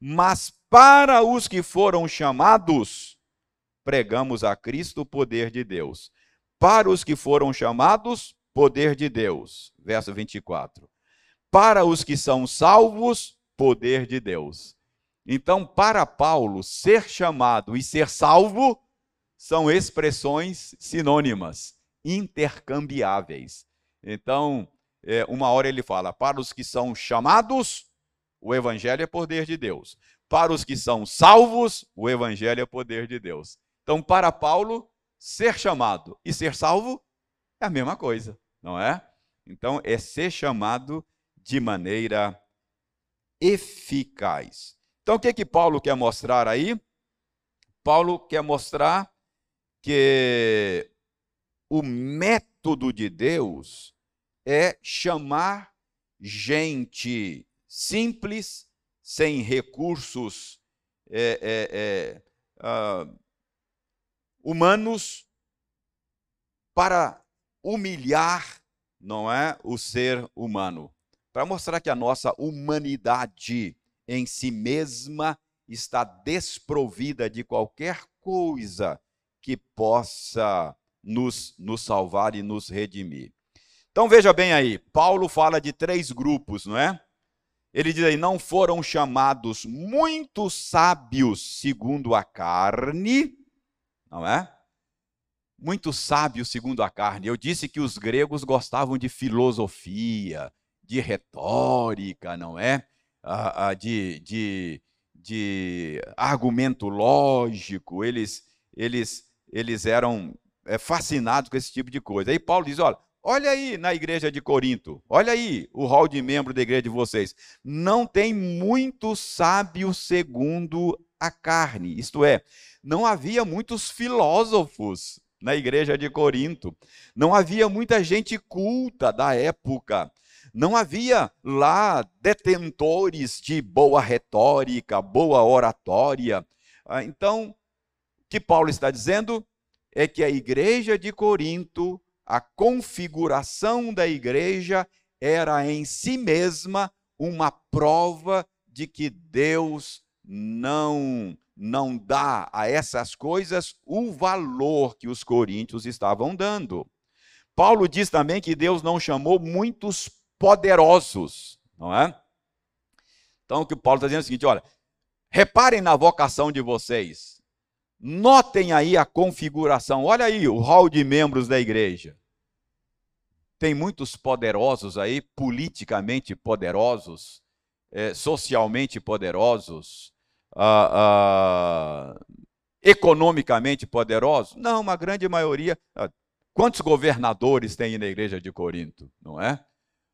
Mas 0.00 0.50
para 0.70 1.22
os 1.22 1.46
que 1.46 1.62
foram 1.62 2.08
chamados, 2.08 3.18
pregamos 3.84 4.42
a 4.42 4.56
Cristo 4.56 5.02
o 5.02 5.06
poder 5.06 5.50
de 5.50 5.62
Deus. 5.62 6.10
Para 6.58 6.88
os 6.88 7.04
que 7.04 7.14
foram 7.14 7.52
chamados, 7.52 8.34
poder 8.52 8.96
de 8.96 9.08
Deus. 9.08 9.72
Verso 9.78 10.12
24. 10.12 10.88
Para 11.50 11.84
os 11.84 12.02
que 12.02 12.16
são 12.16 12.46
salvos, 12.46 13.38
poder 13.56 14.06
de 14.06 14.18
Deus. 14.18 14.74
Então, 15.26 15.66
para 15.66 16.04
Paulo, 16.04 16.62
ser 16.62 17.08
chamado 17.08 17.76
e 17.76 17.82
ser 17.82 18.08
salvo 18.08 18.80
são 19.36 19.70
expressões 19.70 20.74
sinônimas, 20.78 21.74
intercambiáveis. 22.04 23.66
Então, 24.02 24.68
é, 25.02 25.24
uma 25.26 25.50
hora 25.50 25.68
ele 25.68 25.82
fala: 25.82 26.12
para 26.12 26.40
os 26.40 26.52
que 26.52 26.64
são 26.64 26.94
chamados, 26.94 27.86
o 28.40 28.54
evangelho 28.54 29.02
é 29.02 29.06
poder 29.06 29.46
de 29.46 29.56
Deus. 29.56 29.96
Para 30.28 30.52
os 30.52 30.64
que 30.64 30.76
são 30.76 31.06
salvos, 31.06 31.84
o 31.94 32.08
evangelho 32.08 32.60
é 32.60 32.66
poder 32.66 33.06
de 33.06 33.18
Deus. 33.18 33.58
Então, 33.84 34.02
para 34.02 34.32
Paulo, 34.32 34.90
ser 35.18 35.58
chamado 35.58 36.18
e 36.24 36.32
ser 36.32 36.54
salvo 36.54 37.04
é 37.60 37.66
a 37.66 37.70
mesma 37.70 37.96
coisa, 37.96 38.40
não 38.62 38.80
é? 38.80 39.06
Então, 39.46 39.78
é 39.84 39.98
ser 39.98 40.30
chamado 40.30 41.06
de 41.36 41.60
maneira 41.60 42.42
eficaz. 43.38 44.78
Então, 45.02 45.16
o 45.16 45.20
que 45.20 45.34
que 45.34 45.44
Paulo 45.44 45.82
quer 45.82 45.94
mostrar 45.94 46.48
aí? 46.48 46.80
Paulo 47.82 48.18
quer 48.18 48.40
mostrar 48.40 49.14
que 49.82 50.90
o 51.68 51.82
método 51.82 52.90
de 52.90 53.10
Deus 53.10 53.94
é 54.46 54.78
chamar 54.82 55.74
gente 56.18 57.46
simples, 57.68 58.66
sem 59.02 59.42
recursos 59.42 60.58
é, 61.10 61.38
é, 61.42 61.68
é, 61.70 62.22
uh, 62.66 63.23
humanos, 64.44 65.26
para 66.74 67.24
humilhar, 67.62 68.60
não 69.00 69.32
é, 69.32 69.58
o 69.64 69.78
ser 69.78 70.28
humano, 70.36 70.92
para 71.32 71.46
mostrar 71.46 71.80
que 71.80 71.88
a 71.88 71.94
nossa 71.94 72.32
humanidade 72.36 73.76
em 74.06 74.26
si 74.26 74.50
mesma 74.50 75.38
está 75.66 76.04
desprovida 76.04 77.30
de 77.30 77.42
qualquer 77.42 78.04
coisa 78.20 79.00
que 79.40 79.56
possa 79.56 80.76
nos, 81.02 81.54
nos 81.58 81.80
salvar 81.80 82.34
e 82.34 82.42
nos 82.42 82.68
redimir. 82.68 83.32
Então 83.90 84.08
veja 84.08 84.32
bem 84.32 84.52
aí, 84.52 84.78
Paulo 84.78 85.28
fala 85.28 85.60
de 85.60 85.72
três 85.72 86.10
grupos, 86.12 86.66
não 86.66 86.76
é? 86.76 87.00
Ele 87.72 87.92
diz 87.92 88.04
aí: 88.04 88.16
não 88.16 88.38
foram 88.38 88.82
chamados 88.82 89.64
muitos 89.64 90.54
sábios 90.54 91.60
segundo 91.60 92.14
a 92.14 92.22
carne, 92.22 93.36
não 94.14 94.26
é? 94.26 94.48
Muitos 95.58 95.98
sábios 95.98 96.48
segundo 96.48 96.82
a 96.82 96.90
carne. 96.90 97.26
Eu 97.26 97.36
disse 97.36 97.68
que 97.68 97.80
os 97.80 97.98
gregos 97.98 98.44
gostavam 98.44 98.96
de 98.96 99.08
filosofia, 99.08 100.52
de 100.82 101.00
retórica, 101.00 102.36
não 102.36 102.56
é? 102.56 102.86
Ah, 103.22 103.68
ah, 103.68 103.74
de, 103.74 104.20
de, 104.20 104.80
de 105.14 106.00
argumento 106.16 106.88
lógico. 106.88 108.04
Eles, 108.04 108.44
eles, 108.76 109.24
eles 109.52 109.84
eram 109.84 110.32
é, 110.64 110.78
fascinados 110.78 111.50
com 111.50 111.56
esse 111.56 111.72
tipo 111.72 111.90
de 111.90 112.00
coisa. 112.00 112.30
Aí 112.30 112.38
Paulo 112.38 112.66
diz: 112.66 112.78
olha, 112.78 112.98
olha 113.20 113.50
aí 113.50 113.76
na 113.76 113.94
igreja 113.94 114.30
de 114.30 114.40
Corinto, 114.40 115.02
olha 115.08 115.32
aí 115.32 115.68
o 115.72 115.86
hall 115.86 116.06
de 116.06 116.22
membro 116.22 116.54
da 116.54 116.62
igreja 116.62 116.82
de 116.82 116.88
vocês. 116.88 117.34
Não 117.64 118.06
tem 118.06 118.32
muito 118.32 119.16
sábio 119.16 119.92
segundo 119.92 120.96
a 121.26 121.30
carne, 121.30 121.98
isto 121.98 122.24
é, 122.24 122.42
não 122.82 123.06
havia 123.06 123.44
muitos 123.44 123.90
filósofos 123.90 125.20
na 125.40 125.54
igreja 125.54 125.96
de 125.96 126.08
Corinto, 126.08 126.76
não 127.14 127.34
havia 127.34 127.68
muita 127.68 128.02
gente 128.02 128.38
culta 128.38 129.12
da 129.12 129.34
época. 129.34 130.10
Não 130.52 130.76
havia 130.76 131.32
lá 131.42 132.08
detentores 132.20 133.40
de 133.40 133.60
boa 133.60 134.00
retórica, 134.00 135.02
boa 135.02 135.42
oratória. 135.42 136.46
Ah, 136.86 137.02
então, 137.02 137.48
o 137.48 138.24
que 138.28 138.38
Paulo 138.38 138.70
está 138.70 138.88
dizendo? 138.88 139.44
é 139.94 140.08
que 140.08 140.24
a 140.24 140.28
igreja 140.28 140.98
de 140.98 141.12
Corinto, 141.12 142.00
a 142.26 142.40
configuração 142.40 143.94
da 143.94 144.06
igreja 144.06 144.86
era 145.20 145.70
em 145.70 145.84
si 145.84 146.18
mesma 146.18 146.92
uma 147.18 147.50
prova 147.50 148.46
de 148.66 148.86
que 148.86 149.08
Deus 149.08 150.02
não 150.24 151.36
não 151.56 151.96
dá 151.96 152.48
a 152.52 152.68
essas 152.68 153.14
coisas 153.14 153.76
o 153.86 154.10
valor 154.10 154.96
que 154.96 155.06
os 155.06 155.22
coríntios 155.22 155.86
estavam 155.86 156.34
dando. 156.34 156.84
Paulo 157.54 157.86
diz 157.86 158.10
também 158.10 158.40
que 158.40 158.56
Deus 158.56 158.82
não 158.82 158.98
chamou 158.98 159.38
muitos 159.38 160.10
poderosos, 160.38 161.58
não 161.78 161.94
é? 161.94 162.20
Então 163.44 163.60
o 163.60 163.66
que 163.66 163.76
Paulo 163.76 163.98
está 163.98 164.08
dizendo 164.08 164.20
é 164.20 164.22
o 164.22 164.24
seguinte: 164.24 164.46
olha, 164.46 164.62
reparem 165.30 165.80
na 165.80 165.96
vocação 165.96 166.50
de 166.50 166.60
vocês. 166.60 167.40
Notem 168.00 168.72
aí 168.72 168.96
a 168.96 169.04
configuração. 169.04 170.04
Olha 170.04 170.26
aí 170.26 170.46
o 170.48 170.58
hall 170.58 170.88
de 170.88 171.02
membros 171.04 171.48
da 171.48 171.58
igreja. 171.58 172.18
Tem 173.58 173.72
muitos 173.72 174.16
poderosos 174.16 174.98
aí, 174.98 175.22
politicamente 175.22 176.34
poderosos, 176.36 177.42
é, 177.90 178.12
socialmente 178.12 179.00
poderosos, 179.00 180.13
ah, 180.56 182.14
ah, 182.14 182.26
economicamente 182.82 183.86
poderosos. 183.86 184.56
Não, 184.56 184.80
uma 184.80 184.96
grande 184.96 185.28
maioria. 185.28 185.78
Ah, 185.94 186.10
quantos 186.52 186.80
governadores 186.80 187.76
tem 187.76 187.98
na 187.98 188.06
igreja 188.06 188.40
de 188.40 188.52
Corinto? 188.52 189.10
Não 189.20 189.40
é? 189.40 189.64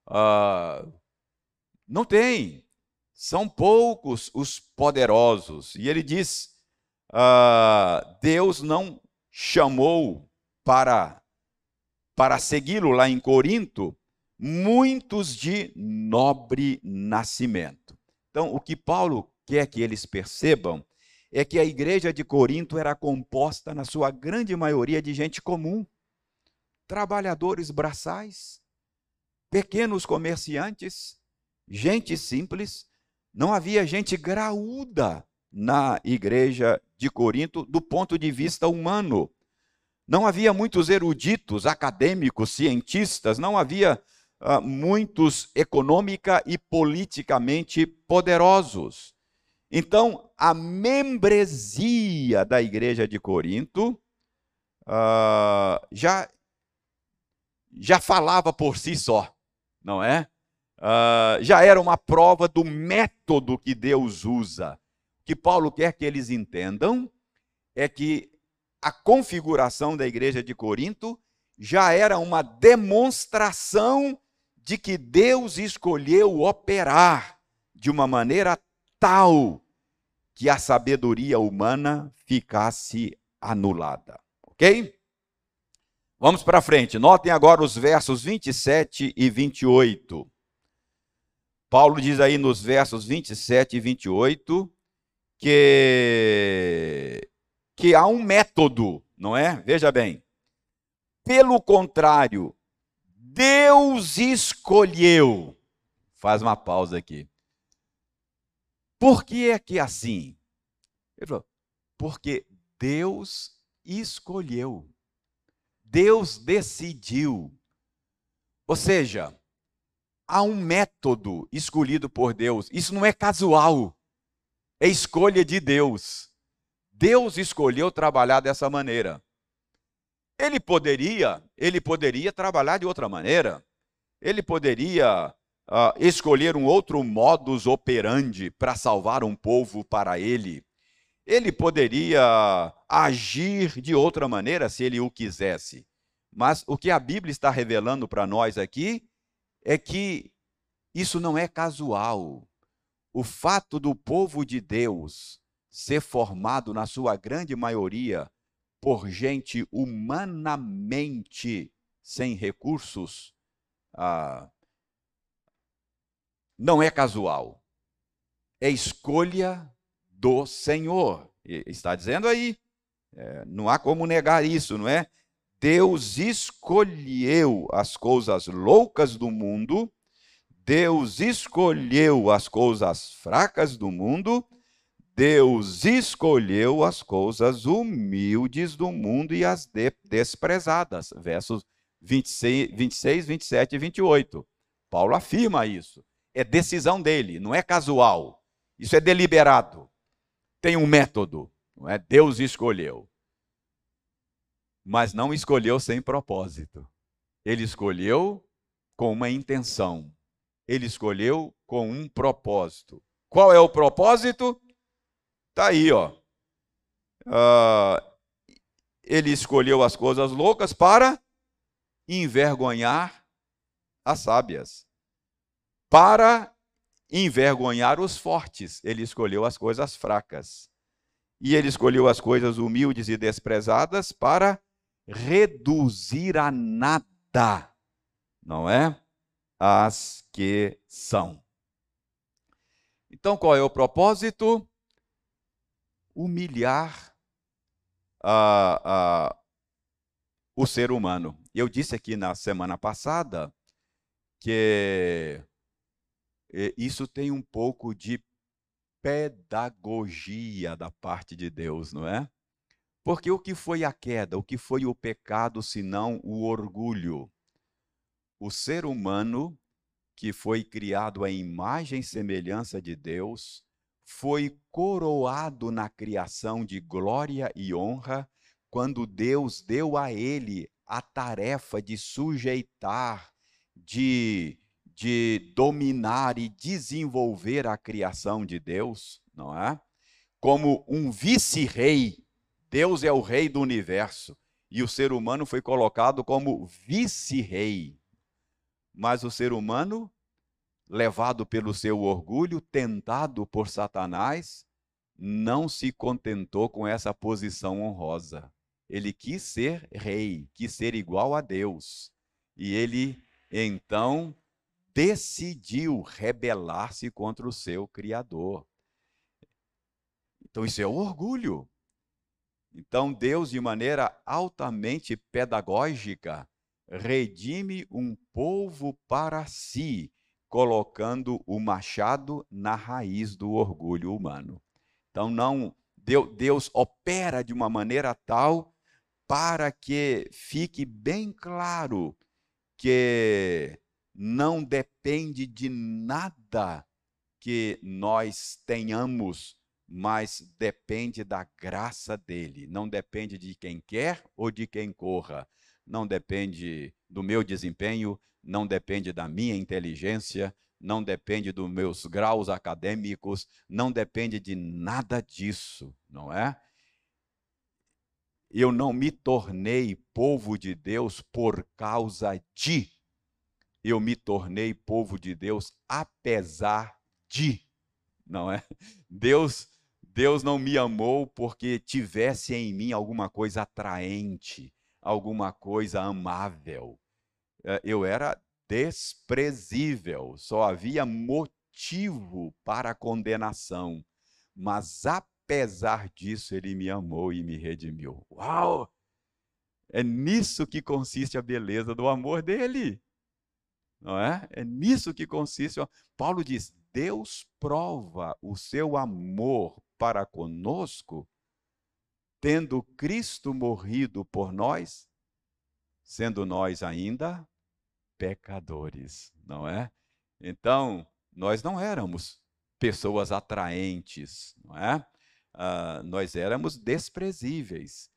Ah, 0.07 0.87
não 1.87 2.05
tem. 2.05 2.65
São 3.13 3.49
poucos 3.49 4.31
os 4.33 4.59
poderosos. 4.59 5.75
E 5.75 5.89
ele 5.89 6.03
diz 6.03 6.55
uh, 7.13 8.19
Deus 8.23 8.63
não 8.63 9.01
chamou 9.31 10.29
para, 10.65 11.23
para 12.17 12.39
segui-lo 12.39 12.91
lá 12.91 13.09
em 13.09 13.21
Corinto 13.21 13.97
muitos 14.39 15.37
de 15.37 15.73
nobre 15.77 16.81
nascimento. 16.83 17.99
Então, 18.31 18.55
o 18.55 18.61
que 18.61 18.75
Paulo 18.75 19.31
quer 19.51 19.67
que 19.67 19.83
eles 19.83 20.07
percebam 20.07 20.85
é 21.33 21.45
que 21.45 21.59
a 21.59 21.65
igreja 21.65 22.13
de 22.13 22.23
Corinto 22.23 22.79
era 22.79 22.95
composta, 22.95 23.75
na 23.75 23.85
sua 23.85 24.09
grande 24.13 24.55
maioria, 24.55 25.03
de 25.03 25.13
gente 25.13 25.43
comum, 25.43 25.85
trabalhadores 26.87 27.69
braçais, 27.73 28.61
pequenos 29.51 30.07
comerciantes, 30.07 31.17
gente 31.69 32.17
simples. 32.17 32.87
Não 33.35 33.53
havia 33.53 33.85
gente 33.85 34.17
graúda 34.17 35.27
na 35.51 36.01
igreja 36.05 36.81
de 36.97 37.11
Corinto 37.11 37.65
do 37.65 37.81
ponto 37.81 38.17
de 38.17 38.31
vista 38.31 38.69
humano. 38.69 39.29
Não 40.07 40.29
havia 40.29 40.53
muitos 40.53 40.89
eruditos, 40.89 41.67
acadêmicos, 41.67 42.51
cientistas, 42.51 43.37
não 43.37 43.59
havia 43.59 44.01
uh, 44.41 44.61
muitos 44.61 45.51
econômica 45.57 46.41
e 46.47 46.57
politicamente 46.57 47.85
poderosos. 47.85 49.19
Então, 49.71 50.31
a 50.37 50.53
membresia 50.53 52.45
da 52.45 52.61
igreja 52.61 53.07
de 53.07 53.21
Corinto 53.21 53.91
uh, 54.83 55.87
já, 55.93 56.29
já 57.73 58.01
falava 58.01 58.53
por 58.53 58.77
si 58.77 58.97
só, 58.97 59.33
não 59.83 60.03
é? 60.03 60.27
Uh, 60.79 61.43
já 61.43 61.63
era 61.63 61.81
uma 61.81 61.97
prova 61.97 62.49
do 62.49 62.65
método 62.65 63.59
que 63.59 63.75
Deus 63.75 64.25
usa 64.25 64.81
que 65.31 65.37
Paulo 65.37 65.71
quer 65.71 65.93
que 65.93 66.05
eles 66.05 66.29
entendam 66.29 67.09
é 67.77 67.89
que 67.89 68.33
a 68.83 68.91
configuração 68.91 69.97
da 69.97 70.05
igreja 70.05 70.43
de 70.43 70.55
Corinto 70.57 71.17
já 71.57 71.93
era 71.93 72.19
uma 72.19 72.43
demonstração 72.43 74.19
de 74.57 74.77
que 74.77 74.99
Deus 74.99 75.57
escolheu 75.57 76.41
operar 76.41 77.39
de 77.73 77.91
uma 77.91 78.09
maneira 78.09 78.59
tal 79.01 79.65
que 80.35 80.49
a 80.49 80.59
sabedoria 80.59 81.39
humana 81.39 82.13
ficasse 82.27 83.19
anulada. 83.41 84.21
Ok? 84.47 84.95
Vamos 86.19 86.43
para 86.43 86.61
frente. 86.61 86.99
Notem 86.99 87.33
agora 87.33 87.63
os 87.63 87.75
versos 87.75 88.23
27 88.23 89.15
e 89.17 89.31
28. 89.31 90.31
Paulo 91.71 92.01
diz 92.01 92.21
aí 92.21 92.37
nos 92.37 92.63
versos 92.63 93.07
27 93.07 93.77
e 93.77 93.81
28 93.81 94.71
que, 95.39 97.31
que 97.75 97.95
há 97.95 98.07
um 98.07 98.23
método, 98.23 99.03
não 99.17 99.35
é? 99.37 99.63
Veja 99.63 99.91
bem. 99.91 100.23
Pelo 101.25 101.61
contrário, 101.61 102.55
Deus 103.03 104.19
escolheu. 104.19 105.57
Faz 106.17 106.43
uma 106.43 106.57
pausa 106.57 106.99
aqui. 106.99 107.27
Por 109.01 109.25
que 109.25 109.51
é 109.51 109.59
que 109.59 109.79
é 109.79 109.81
assim? 109.81 110.37
Ele 111.17 111.27
falou, 111.27 111.47
porque 111.97 112.47
Deus 112.79 113.59
escolheu. 113.83 114.87
Deus 115.83 116.37
decidiu. 116.37 117.59
Ou 118.67 118.77
seja, 118.77 119.35
há 120.29 120.43
um 120.43 120.55
método 120.55 121.49
escolhido 121.51 122.11
por 122.11 122.35
Deus. 122.35 122.69
Isso 122.71 122.93
não 122.93 123.05
é 123.05 123.11
casual. 123.11 123.97
É 124.79 124.87
escolha 124.87 125.43
de 125.47 125.61
Deus. 125.61 126.31
Deus 126.93 127.39
escolheu 127.39 127.91
trabalhar 127.91 128.41
dessa 128.41 128.69
maneira. 128.69 129.23
Ele 130.39 130.61
poderia, 130.61 131.43
ele 131.57 131.81
poderia 131.81 132.35
trabalhar 132.35 132.77
de 132.77 132.85
outra 132.85 133.09
maneira. 133.09 133.65
Ele 134.21 134.43
poderia 134.43 135.35
uh, 135.71 135.95
escolher 135.99 136.57
um 136.57 136.65
outro 136.65 137.03
modus 137.05 137.67
operandi 137.67 138.51
para 138.51 138.75
salvar 138.75 139.23
um 139.23 139.35
povo 139.35 139.85
para 139.85 140.19
ele. 140.19 140.65
Ele 141.25 141.53
poderia 141.53 142.75
agir 142.89 143.81
de 143.81 143.95
outra 143.95 144.29
maneira 144.29 144.69
se 144.69 144.83
ele 144.83 144.99
o 144.99 145.11
quisesse. 145.11 145.87
Mas 146.33 146.65
o 146.67 146.77
que 146.77 146.91
a 146.91 146.99
Bíblia 146.99 147.31
está 147.31 147.51
revelando 147.51 148.09
para 148.09 148.27
nós 148.27 148.59
aqui 148.59 149.05
é 149.65 149.79
que 149.79 150.33
isso 150.95 151.21
não 151.21 151.39
é 151.39 151.47
casual. 151.47 152.49
O 153.13 153.23
fato 153.23 153.79
do 153.79 153.95
povo 153.95 154.45
de 154.45 154.61
Deus 154.61 155.41
ser 155.71 156.01
formado, 156.01 156.75
na 156.75 156.87
sua 156.87 157.17
grande 157.17 157.55
maioria, 157.55 158.29
por 158.81 159.09
gente 159.09 159.67
humanamente 159.71 161.73
sem 162.03 162.35
recursos, 162.35 163.33
ah, 163.95 164.51
não 166.61 166.83
é 166.83 166.91
casual. 166.91 167.63
É 168.61 168.69
escolha 168.69 169.69
do 170.09 170.47
Senhor. 170.47 171.29
E 171.45 171.65
está 171.67 171.97
dizendo 171.97 172.29
aí. 172.29 172.57
É, 173.17 173.45
não 173.47 173.69
há 173.69 173.79
como 173.79 174.07
negar 174.07 174.45
isso, 174.45 174.79
não 174.79 174.87
é? 174.89 175.07
Deus 175.61 176.19
escolheu 176.19 177.67
as 177.73 177.97
coisas 177.97 178.47
loucas 178.47 179.17
do 179.17 179.31
mundo, 179.31 179.93
Deus 180.49 181.21
escolheu 181.21 182.31
as 182.31 182.49
coisas 182.49 183.13
fracas 183.15 183.77
do 183.77 183.91
mundo 183.91 184.47
Deus 185.21 185.85
escolheu 185.85 186.83
as 186.83 187.03
coisas 187.03 187.67
humildes 187.67 188.75
do 188.75 188.91
mundo 188.91 189.35
e 189.35 189.45
as 189.45 189.67
de 189.67 189.93
desprezadas. 190.03 191.13
Versos 191.15 191.63
26, 192.01 192.71
26, 192.73 193.27
27 193.27 193.75
e 193.75 193.79
28. 193.79 194.47
Paulo 194.89 195.15
afirma 195.15 195.67
isso. 195.67 196.03
É 196.41 196.45
decisão 196.45 197.03
dele, 197.03 197.39
não 197.39 197.55
é 197.55 197.63
casual. 197.63 198.43
Isso 198.79 198.97
é 198.97 199.01
deliberado. 199.01 199.91
Tem 200.59 200.75
um 200.75 200.87
método, 200.87 201.53
não 201.77 201.87
é? 201.87 201.99
Deus 201.99 202.41
escolheu. 202.41 203.07
Mas 204.83 205.13
não 205.13 205.35
escolheu 205.35 205.79
sem 205.79 206.01
propósito. 206.01 206.91
Ele 207.45 207.63
escolheu 207.63 208.43
com 208.97 209.13
uma 209.13 209.29
intenção. 209.29 210.11
Ele 210.67 210.87
escolheu 210.87 211.55
com 211.67 211.91
um 211.91 212.09
propósito. 212.09 213.05
Qual 213.29 213.53
é 213.53 213.61
o 213.61 213.69
propósito? 213.69 214.59
Está 215.51 215.67
aí, 215.67 215.93
ó. 215.93 216.09
Uh, 217.27 218.01
ele 219.03 219.31
escolheu 219.31 219.83
as 219.83 219.95
coisas 219.95 220.31
loucas 220.31 220.73
para 220.73 221.23
envergonhar 222.09 223.27
as 224.07 224.21
sábias. 224.21 224.89
Para 225.91 226.55
envergonhar 227.11 228.01
os 228.01 228.17
fortes, 228.17 228.81
ele 228.85 229.03
escolheu 229.03 229.45
as 229.45 229.59
coisas 229.59 229.95
fracas. 229.97 230.71
E 231.41 231.55
ele 231.55 231.69
escolheu 231.69 232.09
as 232.09 232.21
coisas 232.21 232.57
humildes 232.57 233.09
e 233.09 233.17
desprezadas 233.17 234.13
para 234.13 234.59
reduzir 235.07 236.39
a 236.39 236.51
nada, 236.51 237.75
não 238.43 238.71
é? 238.71 238.99
As 239.59 240.25
que 240.33 240.79
são. 240.87 241.43
Então, 243.11 243.37
qual 243.37 243.57
é 243.57 243.63
o 243.63 243.69
propósito? 243.69 244.67
humilhar 246.15 247.15
a, 248.23 248.81
a, 248.85 249.39
o 250.57 250.67
ser 250.67 250.91
humano. 250.91 251.37
Eu 251.55 251.69
disse 251.69 251.95
aqui 251.95 252.17
na 252.17 252.35
semana 252.35 252.77
passada 252.77 253.53
que 254.41 255.43
isso 256.77 257.07
tem 257.07 257.31
um 257.31 257.43
pouco 257.43 257.95
de 257.95 258.23
pedagogia 259.03 260.77
da 260.77 260.91
parte 260.91 261.35
de 261.35 261.49
Deus, 261.49 261.93
não 261.93 262.07
é? 262.07 262.29
Porque 263.03 263.31
o 263.31 263.39
que 263.39 263.55
foi 263.55 263.83
a 263.83 263.93
queda, 263.93 264.37
o 264.37 264.43
que 264.43 264.59
foi 264.59 264.85
o 264.85 264.95
pecado, 264.95 265.63
senão 265.63 266.21
o 266.23 266.45
orgulho? 266.45 267.31
O 268.39 268.51
ser 268.51 268.85
humano, 268.85 269.59
que 270.15 270.33
foi 270.33 270.63
criado 270.63 271.25
à 271.25 271.31
imagem 271.31 272.01
e 272.01 272.05
semelhança 272.05 272.81
de 272.81 272.95
Deus, 272.95 273.65
foi 274.05 274.59
coroado 274.71 275.71
na 275.71 275.89
criação 275.89 276.65
de 276.65 276.81
glória 276.81 277.51
e 277.55 277.75
honra 277.75 278.29
quando 278.69 279.07
Deus 279.07 279.63
deu 279.63 279.97
a 279.97 280.13
ele 280.13 280.71
a 280.87 281.01
tarefa 281.01 281.81
de 281.81 281.97
sujeitar, 281.97 283.33
de, 283.75 284.59
de 285.01 285.51
dominar 285.57 286.37
e 286.37 286.51
desenvolver 286.51 287.67
a 287.67 287.75
criação 287.79 288.45
de 288.45 288.61
Deus, 288.61 289.23
não 289.35 289.57
é? 289.57 289.81
Como 290.39 290.85
um 290.87 291.11
vice-rei. 291.11 292.19
Deus 292.69 293.03
é 293.03 293.11
o 293.11 293.23
rei 293.23 293.49
do 293.49 293.63
universo 293.63 294.37
e 294.71 294.83
o 294.83 294.89
ser 294.89 295.11
humano 295.11 295.47
foi 295.47 295.63
colocado 295.63 296.23
como 296.23 296.67
vice-rei. 296.67 297.99
Mas 298.93 299.25
o 299.25 299.31
ser 299.31 299.55
humano 299.55 300.13
levado 300.87 301.47
pelo 301.47 301.73
seu 301.73 302.03
orgulho, 302.03 302.61
tentado 302.61 303.47
por 303.47 303.69
Satanás, 303.69 304.67
não 305.19 305.67
se 305.67 305.93
contentou 305.93 306.69
com 306.69 306.87
essa 306.87 307.15
posição 307.15 307.81
honrosa. 307.81 308.53
Ele 308.87 309.15
quis 309.15 309.45
ser 309.45 309.89
rei, 309.91 310.47
quis 310.53 310.75
ser 310.75 310.95
igual 310.95 311.35
a 311.35 311.41
Deus. 311.41 312.13
E 312.55 312.75
ele, 312.75 313.19
então, 313.51 314.37
decidiu 314.95 316.03
rebelar-se 316.03 317.11
contra 317.11 317.47
o 317.49 317.53
seu 317.53 317.87
Criador. 317.89 318.67
Então, 320.49 320.65
isso 320.65 320.81
é 320.83 320.87
orgulho. 320.87 321.69
Então, 322.75 323.13
Deus, 323.13 323.51
de 323.51 323.61
maneira 323.61 324.21
altamente 324.25 325.17
pedagógica, 325.17 326.49
redime 326.89 327.87
um 327.91 328.17
povo 328.33 328.95
para 329.07 329.47
si, 329.47 330.13
colocando 330.49 331.41
o 331.47 331.61
machado 331.61 332.45
na 332.51 332.75
raiz 332.75 333.37
do 333.37 333.53
orgulho 333.53 334.15
humano. 334.15 334.61
Então 335.11 335.31
não 335.31 335.75
Deus 336.37 336.71
opera 336.73 337.45
de 337.45 337.53
uma 337.53 337.69
maneira 337.69 338.15
tal 338.15 338.75
para 339.29 339.71
que 339.71 340.29
fique 340.33 340.85
bem 340.85 341.33
claro 341.33 342.17
que 342.77 343.79
não 344.23 344.63
depende 344.63 345.47
de 345.47 345.71
nada 345.71 346.87
que 347.41 347.81
nós 347.83 348.59
tenhamos, 348.67 349.57
mas 349.89 350.47
depende 350.59 351.25
da 351.25 351.49
graça 351.59 352.19
dele. 352.19 352.67
Não 352.67 352.87
depende 352.87 353.39
de 353.39 353.55
quem 353.55 353.81
quer 353.81 354.23
ou 354.37 354.51
de 354.51 354.67
quem 354.67 354.93
corra. 354.93 355.49
Não 355.87 356.07
depende 356.07 356.95
do 357.09 357.23
meu 357.23 357.43
desempenho, 357.43 358.21
não 358.45 358.67
depende 358.67 359.11
da 359.11 359.27
minha 359.27 359.57
inteligência, 359.57 360.55
não 360.79 361.03
depende 361.03 361.51
dos 361.51 361.71
meus 361.71 362.05
graus 362.05 362.51
acadêmicos, 362.51 363.49
não 363.67 363.91
depende 363.91 364.39
de 364.39 364.55
nada 364.55 365.23
disso, 365.23 365.97
não 366.11 366.31
é? 366.31 366.61
Eu 368.51 368.71
não 368.71 368.93
me 368.93 369.11
tornei 369.11 369.97
povo 370.13 370.59
de 370.59 370.75
Deus 370.75 371.23
por 371.23 371.67
causa 371.75 372.39
de, 372.55 373.00
eu 373.83 373.99
me 374.01 374.15
tornei 374.15 374.75
povo 374.75 375.19
de 375.19 375.35
Deus 375.35 375.73
apesar 375.89 376.97
de, 377.29 377.61
não 378.27 378.51
é? 378.51 378.63
Deus 379.09 379.69
Deus 380.13 380.43
não 380.43 380.59
me 380.59 380.77
amou 380.77 381.27
porque 381.27 381.79
tivesse 381.79 382.55
em 382.55 382.73
mim 382.75 382.93
alguma 382.93 383.31
coisa 383.31 383.63
atraente, 383.63 384.75
alguma 385.01 385.53
coisa 385.53 386.03
amável. 386.03 386.99
Eh, 387.65 387.81
eu 387.85 388.05
era 388.05 388.41
desprezível, 388.69 390.35
só 390.37 390.65
havia 390.65 391.07
motivo 391.07 392.55
para 392.65 392.91
a 392.91 392.95
condenação. 392.95 394.05
Mas 394.55 395.07
apesar 395.07 396.11
disso, 396.11 396.55
ele 396.55 396.75
me 396.75 396.91
amou 396.91 397.33
e 397.33 397.43
me 397.43 397.57
redimiu. 397.57 398.27
Uau! 398.31 398.93
É 399.93 400.03
nisso 400.03 400.67
que 400.67 400.83
consiste 400.83 401.39
a 401.39 401.43
beleza 401.43 401.95
do 401.95 402.09
amor 402.09 402.43
dele. 402.43 403.01
Não 404.01 404.19
é? 404.19 404.49
É 404.51 404.65
nisso 404.65 405.13
que 405.13 405.27
consiste. 405.27 405.81
Paulo 406.17 406.43
diz: 406.43 406.73
Deus 406.93 407.47
prova 407.59 408.37
o 408.41 408.57
seu 408.57 408.97
amor 408.97 409.83
para 409.99 410.25
conosco, 410.25 411.29
tendo 412.41 412.83
Cristo 412.83 413.53
morrido 413.53 414.25
por 414.25 414.53
nós 414.53 415.11
sendo 416.11 416.45
nós 416.45 416.83
ainda 416.83 417.47
pecadores, 418.19 419.33
não 419.47 419.69
é? 419.69 419.93
Então, 420.41 421.07
nós 421.33 421.63
não 421.63 421.79
éramos 421.79 422.43
pessoas 422.81 423.31
atraentes, 423.31 424.57
não 424.65 424.77
é? 424.77 425.07
Uh, 425.55 426.03
nós 426.03 426.35
éramos 426.35 426.77
desprezíveis. 426.77 428.11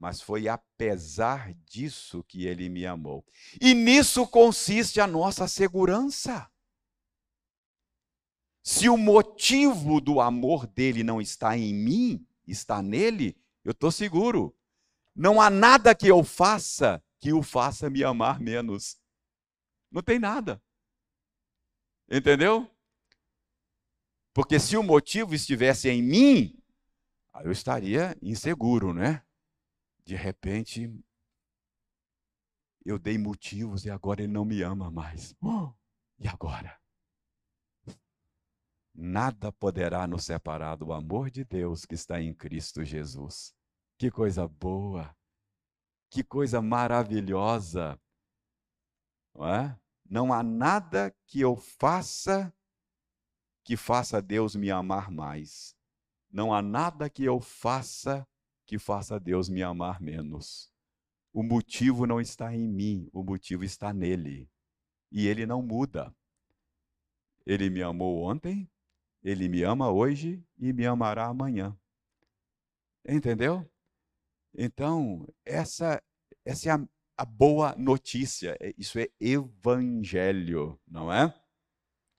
Mas 0.00 0.22
foi 0.22 0.48
apesar 0.48 1.52
disso 1.66 2.24
que 2.24 2.46
ele 2.46 2.70
me 2.70 2.86
amou. 2.86 3.22
E 3.60 3.74
nisso 3.74 4.26
consiste 4.26 4.98
a 4.98 5.06
nossa 5.06 5.46
segurança. 5.46 6.50
Se 8.62 8.88
o 8.88 8.96
motivo 8.96 10.00
do 10.00 10.18
amor 10.18 10.66
dele 10.66 11.04
não 11.04 11.20
está 11.20 11.54
em 11.56 11.74
mim, 11.74 12.26
está 12.46 12.80
nele, 12.80 13.36
eu 13.62 13.72
estou 13.72 13.92
seguro. 13.92 14.56
Não 15.14 15.38
há 15.38 15.50
nada 15.50 15.94
que 15.94 16.08
eu 16.08 16.24
faça 16.24 17.04
que 17.18 17.34
o 17.34 17.42
faça 17.42 17.90
me 17.90 18.02
amar 18.02 18.40
menos. 18.40 18.98
Não 19.90 20.02
tem 20.02 20.18
nada. 20.18 20.62
Entendeu? 22.10 22.66
Porque 24.32 24.58
se 24.58 24.78
o 24.78 24.82
motivo 24.82 25.34
estivesse 25.34 25.90
em 25.90 26.02
mim, 26.02 26.58
eu 27.44 27.52
estaria 27.52 28.16
inseguro, 28.22 28.94
né? 28.94 29.22
De 30.04 30.16
repente, 30.16 30.92
eu 32.84 32.98
dei 32.98 33.18
motivos 33.18 33.84
e 33.84 33.90
agora 33.90 34.22
ele 34.22 34.32
não 34.32 34.44
me 34.44 34.62
ama 34.62 34.90
mais. 34.90 35.34
Oh, 35.40 35.72
e 36.18 36.26
agora? 36.26 36.80
Nada 38.94 39.52
poderá 39.52 40.06
nos 40.06 40.24
separar 40.24 40.76
do 40.76 40.92
amor 40.92 41.30
de 41.30 41.44
Deus 41.44 41.84
que 41.84 41.94
está 41.94 42.20
em 42.20 42.34
Cristo 42.34 42.84
Jesus. 42.84 43.54
Que 43.98 44.10
coisa 44.10 44.46
boa! 44.46 45.16
Que 46.10 46.24
coisa 46.24 46.60
maravilhosa! 46.60 48.00
Não, 49.34 49.48
é? 49.48 49.80
não 50.04 50.32
há 50.32 50.42
nada 50.42 51.14
que 51.26 51.40
eu 51.40 51.54
faça 51.56 52.52
que 53.62 53.76
faça 53.76 54.20
Deus 54.20 54.56
me 54.56 54.70
amar 54.70 55.10
mais. 55.10 55.76
Não 56.30 56.52
há 56.52 56.60
nada 56.60 57.08
que 57.08 57.24
eu 57.24 57.40
faça 57.40 58.26
que 58.70 58.78
faça 58.78 59.18
Deus 59.18 59.48
me 59.48 59.64
amar 59.64 60.00
menos. 60.00 60.72
O 61.32 61.42
motivo 61.42 62.06
não 62.06 62.20
está 62.20 62.54
em 62.54 62.68
mim, 62.68 63.10
o 63.12 63.20
motivo 63.20 63.64
está 63.64 63.92
nele. 63.92 64.48
E 65.10 65.26
ele 65.26 65.44
não 65.44 65.60
muda. 65.60 66.14
Ele 67.44 67.68
me 67.68 67.82
amou 67.82 68.22
ontem, 68.22 68.70
ele 69.24 69.48
me 69.48 69.64
ama 69.64 69.90
hoje 69.90 70.40
e 70.56 70.72
me 70.72 70.86
amará 70.86 71.26
amanhã. 71.26 71.76
Entendeu? 73.04 73.68
Então, 74.54 75.26
essa, 75.44 76.00
essa 76.44 76.68
é 76.68 76.72
a, 76.72 76.88
a 77.16 77.24
boa 77.24 77.74
notícia. 77.76 78.56
É, 78.60 78.72
isso 78.78 79.00
é 79.00 79.08
evangelho, 79.18 80.80
não 80.86 81.12
é? 81.12 81.34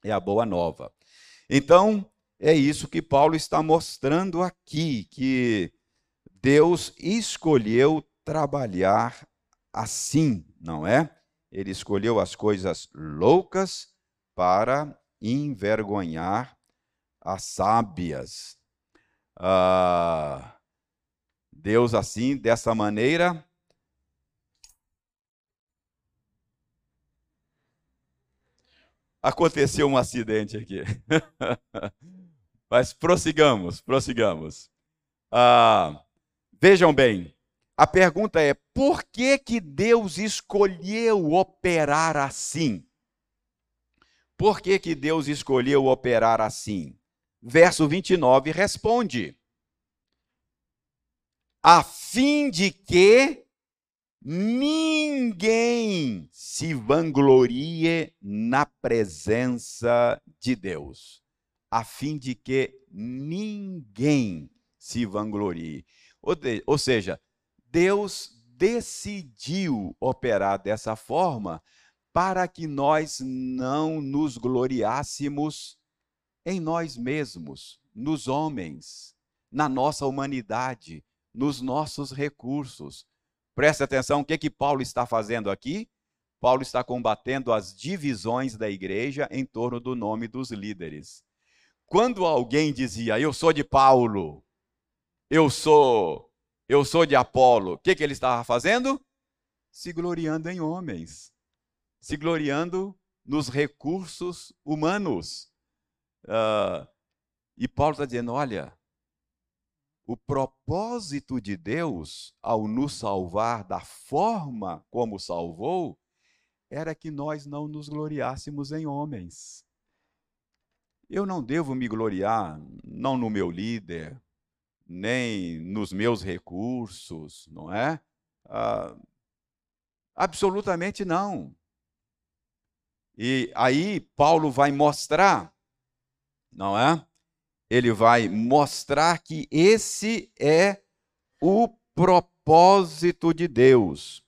É 0.03 0.11
a 0.11 0.19
boa 0.19 0.45
nova. 0.45 0.93
Então, 1.49 2.05
é 2.37 2.53
isso 2.53 2.89
que 2.89 3.01
Paulo 3.01 3.37
está 3.37 3.63
mostrando 3.63 4.41
aqui, 4.41 5.05
que 5.05 5.71
Deus 6.41 6.93
escolheu 6.97 8.03
trabalhar 8.25 9.27
assim, 9.71 10.45
não 10.59 10.85
é? 10.85 11.15
Ele 11.51 11.71
escolheu 11.71 12.19
as 12.19 12.35
coisas 12.35 12.89
loucas 12.93 13.89
para 14.33 14.97
envergonhar 15.21 16.57
as 17.21 17.43
sábias. 17.43 18.57
Ah, 19.37 20.57
Deus, 21.51 21.93
assim, 21.93 22.35
dessa 22.35 22.73
maneira, 22.73 23.45
aconteceu 29.21 29.87
um 29.87 29.97
acidente 29.97 30.57
aqui. 30.57 30.81
Mas 32.69 32.93
prossigamos, 32.93 33.81
prossigamos. 33.81 34.71
Ah, 35.31 36.03
vejam 36.61 36.93
bem, 36.93 37.35
a 37.75 37.87
pergunta 37.87 38.39
é: 38.39 38.53
por 38.73 39.03
que, 39.03 39.37
que 39.37 39.59
Deus 39.59 40.17
escolheu 40.17 41.33
operar 41.33 42.15
assim? 42.15 42.87
Por 44.37 44.61
que, 44.61 44.79
que 44.79 44.95
Deus 44.95 45.27
escolheu 45.27 45.87
operar 45.87 46.39
assim? 46.39 46.97
verso 47.41 47.87
29 47.87 48.51
responde: 48.51 49.35
a 51.63 51.83
fim 51.83 52.49
de 52.49 52.71
que 52.71 53.45
ninguém 54.21 55.47
se 56.31 56.73
vanglorie 56.73 58.13
na 58.21 58.65
presença 58.65 60.21
de 60.39 60.55
Deus, 60.55 61.23
a 61.69 61.83
fim 61.83 62.17
de 62.17 62.33
que 62.35 62.73
ninguém 62.91 64.49
se 64.77 65.05
vanglorie. 65.05 65.85
Ou 66.21 66.77
seja, 66.77 67.19
Deus 67.65 68.31
decidiu 68.57 69.95
operar 69.99 70.61
dessa 70.61 70.95
forma 70.95 71.61
para 72.13 72.47
que 72.47 72.67
nós 72.67 73.19
não 73.21 74.01
nos 74.01 74.37
gloriássemos 74.37 75.77
em 76.45 76.59
nós 76.59 76.97
mesmos, 76.97 77.79
nos 77.95 78.27
homens, 78.27 79.15
na 79.51 79.69
nossa 79.69 80.05
humanidade, 80.05 81.03
nos 81.33 81.61
nossos 81.61 82.11
recursos. 82.11 83.05
Preste 83.55 83.83
atenção, 83.83 84.21
o 84.21 84.25
que, 84.25 84.37
que 84.37 84.49
Paulo 84.49 84.81
está 84.81 85.05
fazendo 85.05 85.49
aqui? 85.49 85.89
Paulo 86.39 86.61
está 86.61 86.83
combatendo 86.83 87.53
as 87.53 87.75
divisões 87.75 88.57
da 88.57 88.69
igreja 88.69 89.27
em 89.31 89.45
torno 89.45 89.79
do 89.79 89.95
nome 89.95 90.27
dos 90.27 90.51
líderes. 90.51 91.23
Quando 91.85 92.25
alguém 92.25 92.73
dizia, 92.73 93.19
eu 93.19 93.31
sou 93.31 93.53
de 93.53 93.63
Paulo, 93.63 94.43
eu 95.31 95.49
sou, 95.49 96.29
eu 96.67 96.83
sou 96.83 97.05
de 97.05 97.15
Apolo, 97.15 97.75
o 97.75 97.77
que, 97.77 97.95
que 97.95 98.03
ele 98.03 98.11
estava 98.11 98.43
fazendo? 98.43 99.01
Se 99.71 99.93
gloriando 99.93 100.49
em 100.49 100.59
homens, 100.59 101.33
se 102.01 102.17
gloriando 102.17 102.93
nos 103.23 103.47
recursos 103.47 104.51
humanos. 104.65 105.49
Uh, 106.25 106.85
e 107.55 107.65
Paulo 107.65 107.93
está 107.93 108.05
dizendo: 108.05 108.33
olha, 108.33 108.77
o 110.05 110.17
propósito 110.17 111.39
de 111.39 111.55
Deus 111.55 112.35
ao 112.41 112.67
nos 112.67 112.95
salvar 112.95 113.63
da 113.63 113.79
forma 113.79 114.85
como 114.91 115.17
salvou 115.17 115.97
era 116.69 116.93
que 116.93 117.09
nós 117.09 117.45
não 117.45 117.69
nos 117.69 117.87
gloriássemos 117.87 118.73
em 118.73 118.85
homens. 118.85 119.65
Eu 121.09 121.25
não 121.25 121.41
devo 121.41 121.73
me 121.73 121.87
gloriar, 121.87 122.59
não 122.83 123.17
no 123.17 123.29
meu 123.29 123.49
líder, 123.49 124.21
nem 124.91 125.59
nos 125.59 125.93
meus 125.93 126.21
recursos, 126.21 127.47
não 127.51 127.73
é? 127.73 127.99
Ah, 128.45 128.95
absolutamente 130.15 131.05
não. 131.05 131.55
E 133.17 133.51
aí 133.55 133.99
Paulo 134.15 134.51
vai 134.51 134.71
mostrar 134.71 135.53
não 136.51 136.77
é? 136.77 137.05
Ele 137.69 137.91
vai 137.93 138.27
mostrar 138.27 139.19
que 139.19 139.47
esse 139.49 140.31
é 140.37 140.81
o 141.41 141.69
propósito 141.95 143.33
de 143.33 143.47
Deus, 143.47 144.23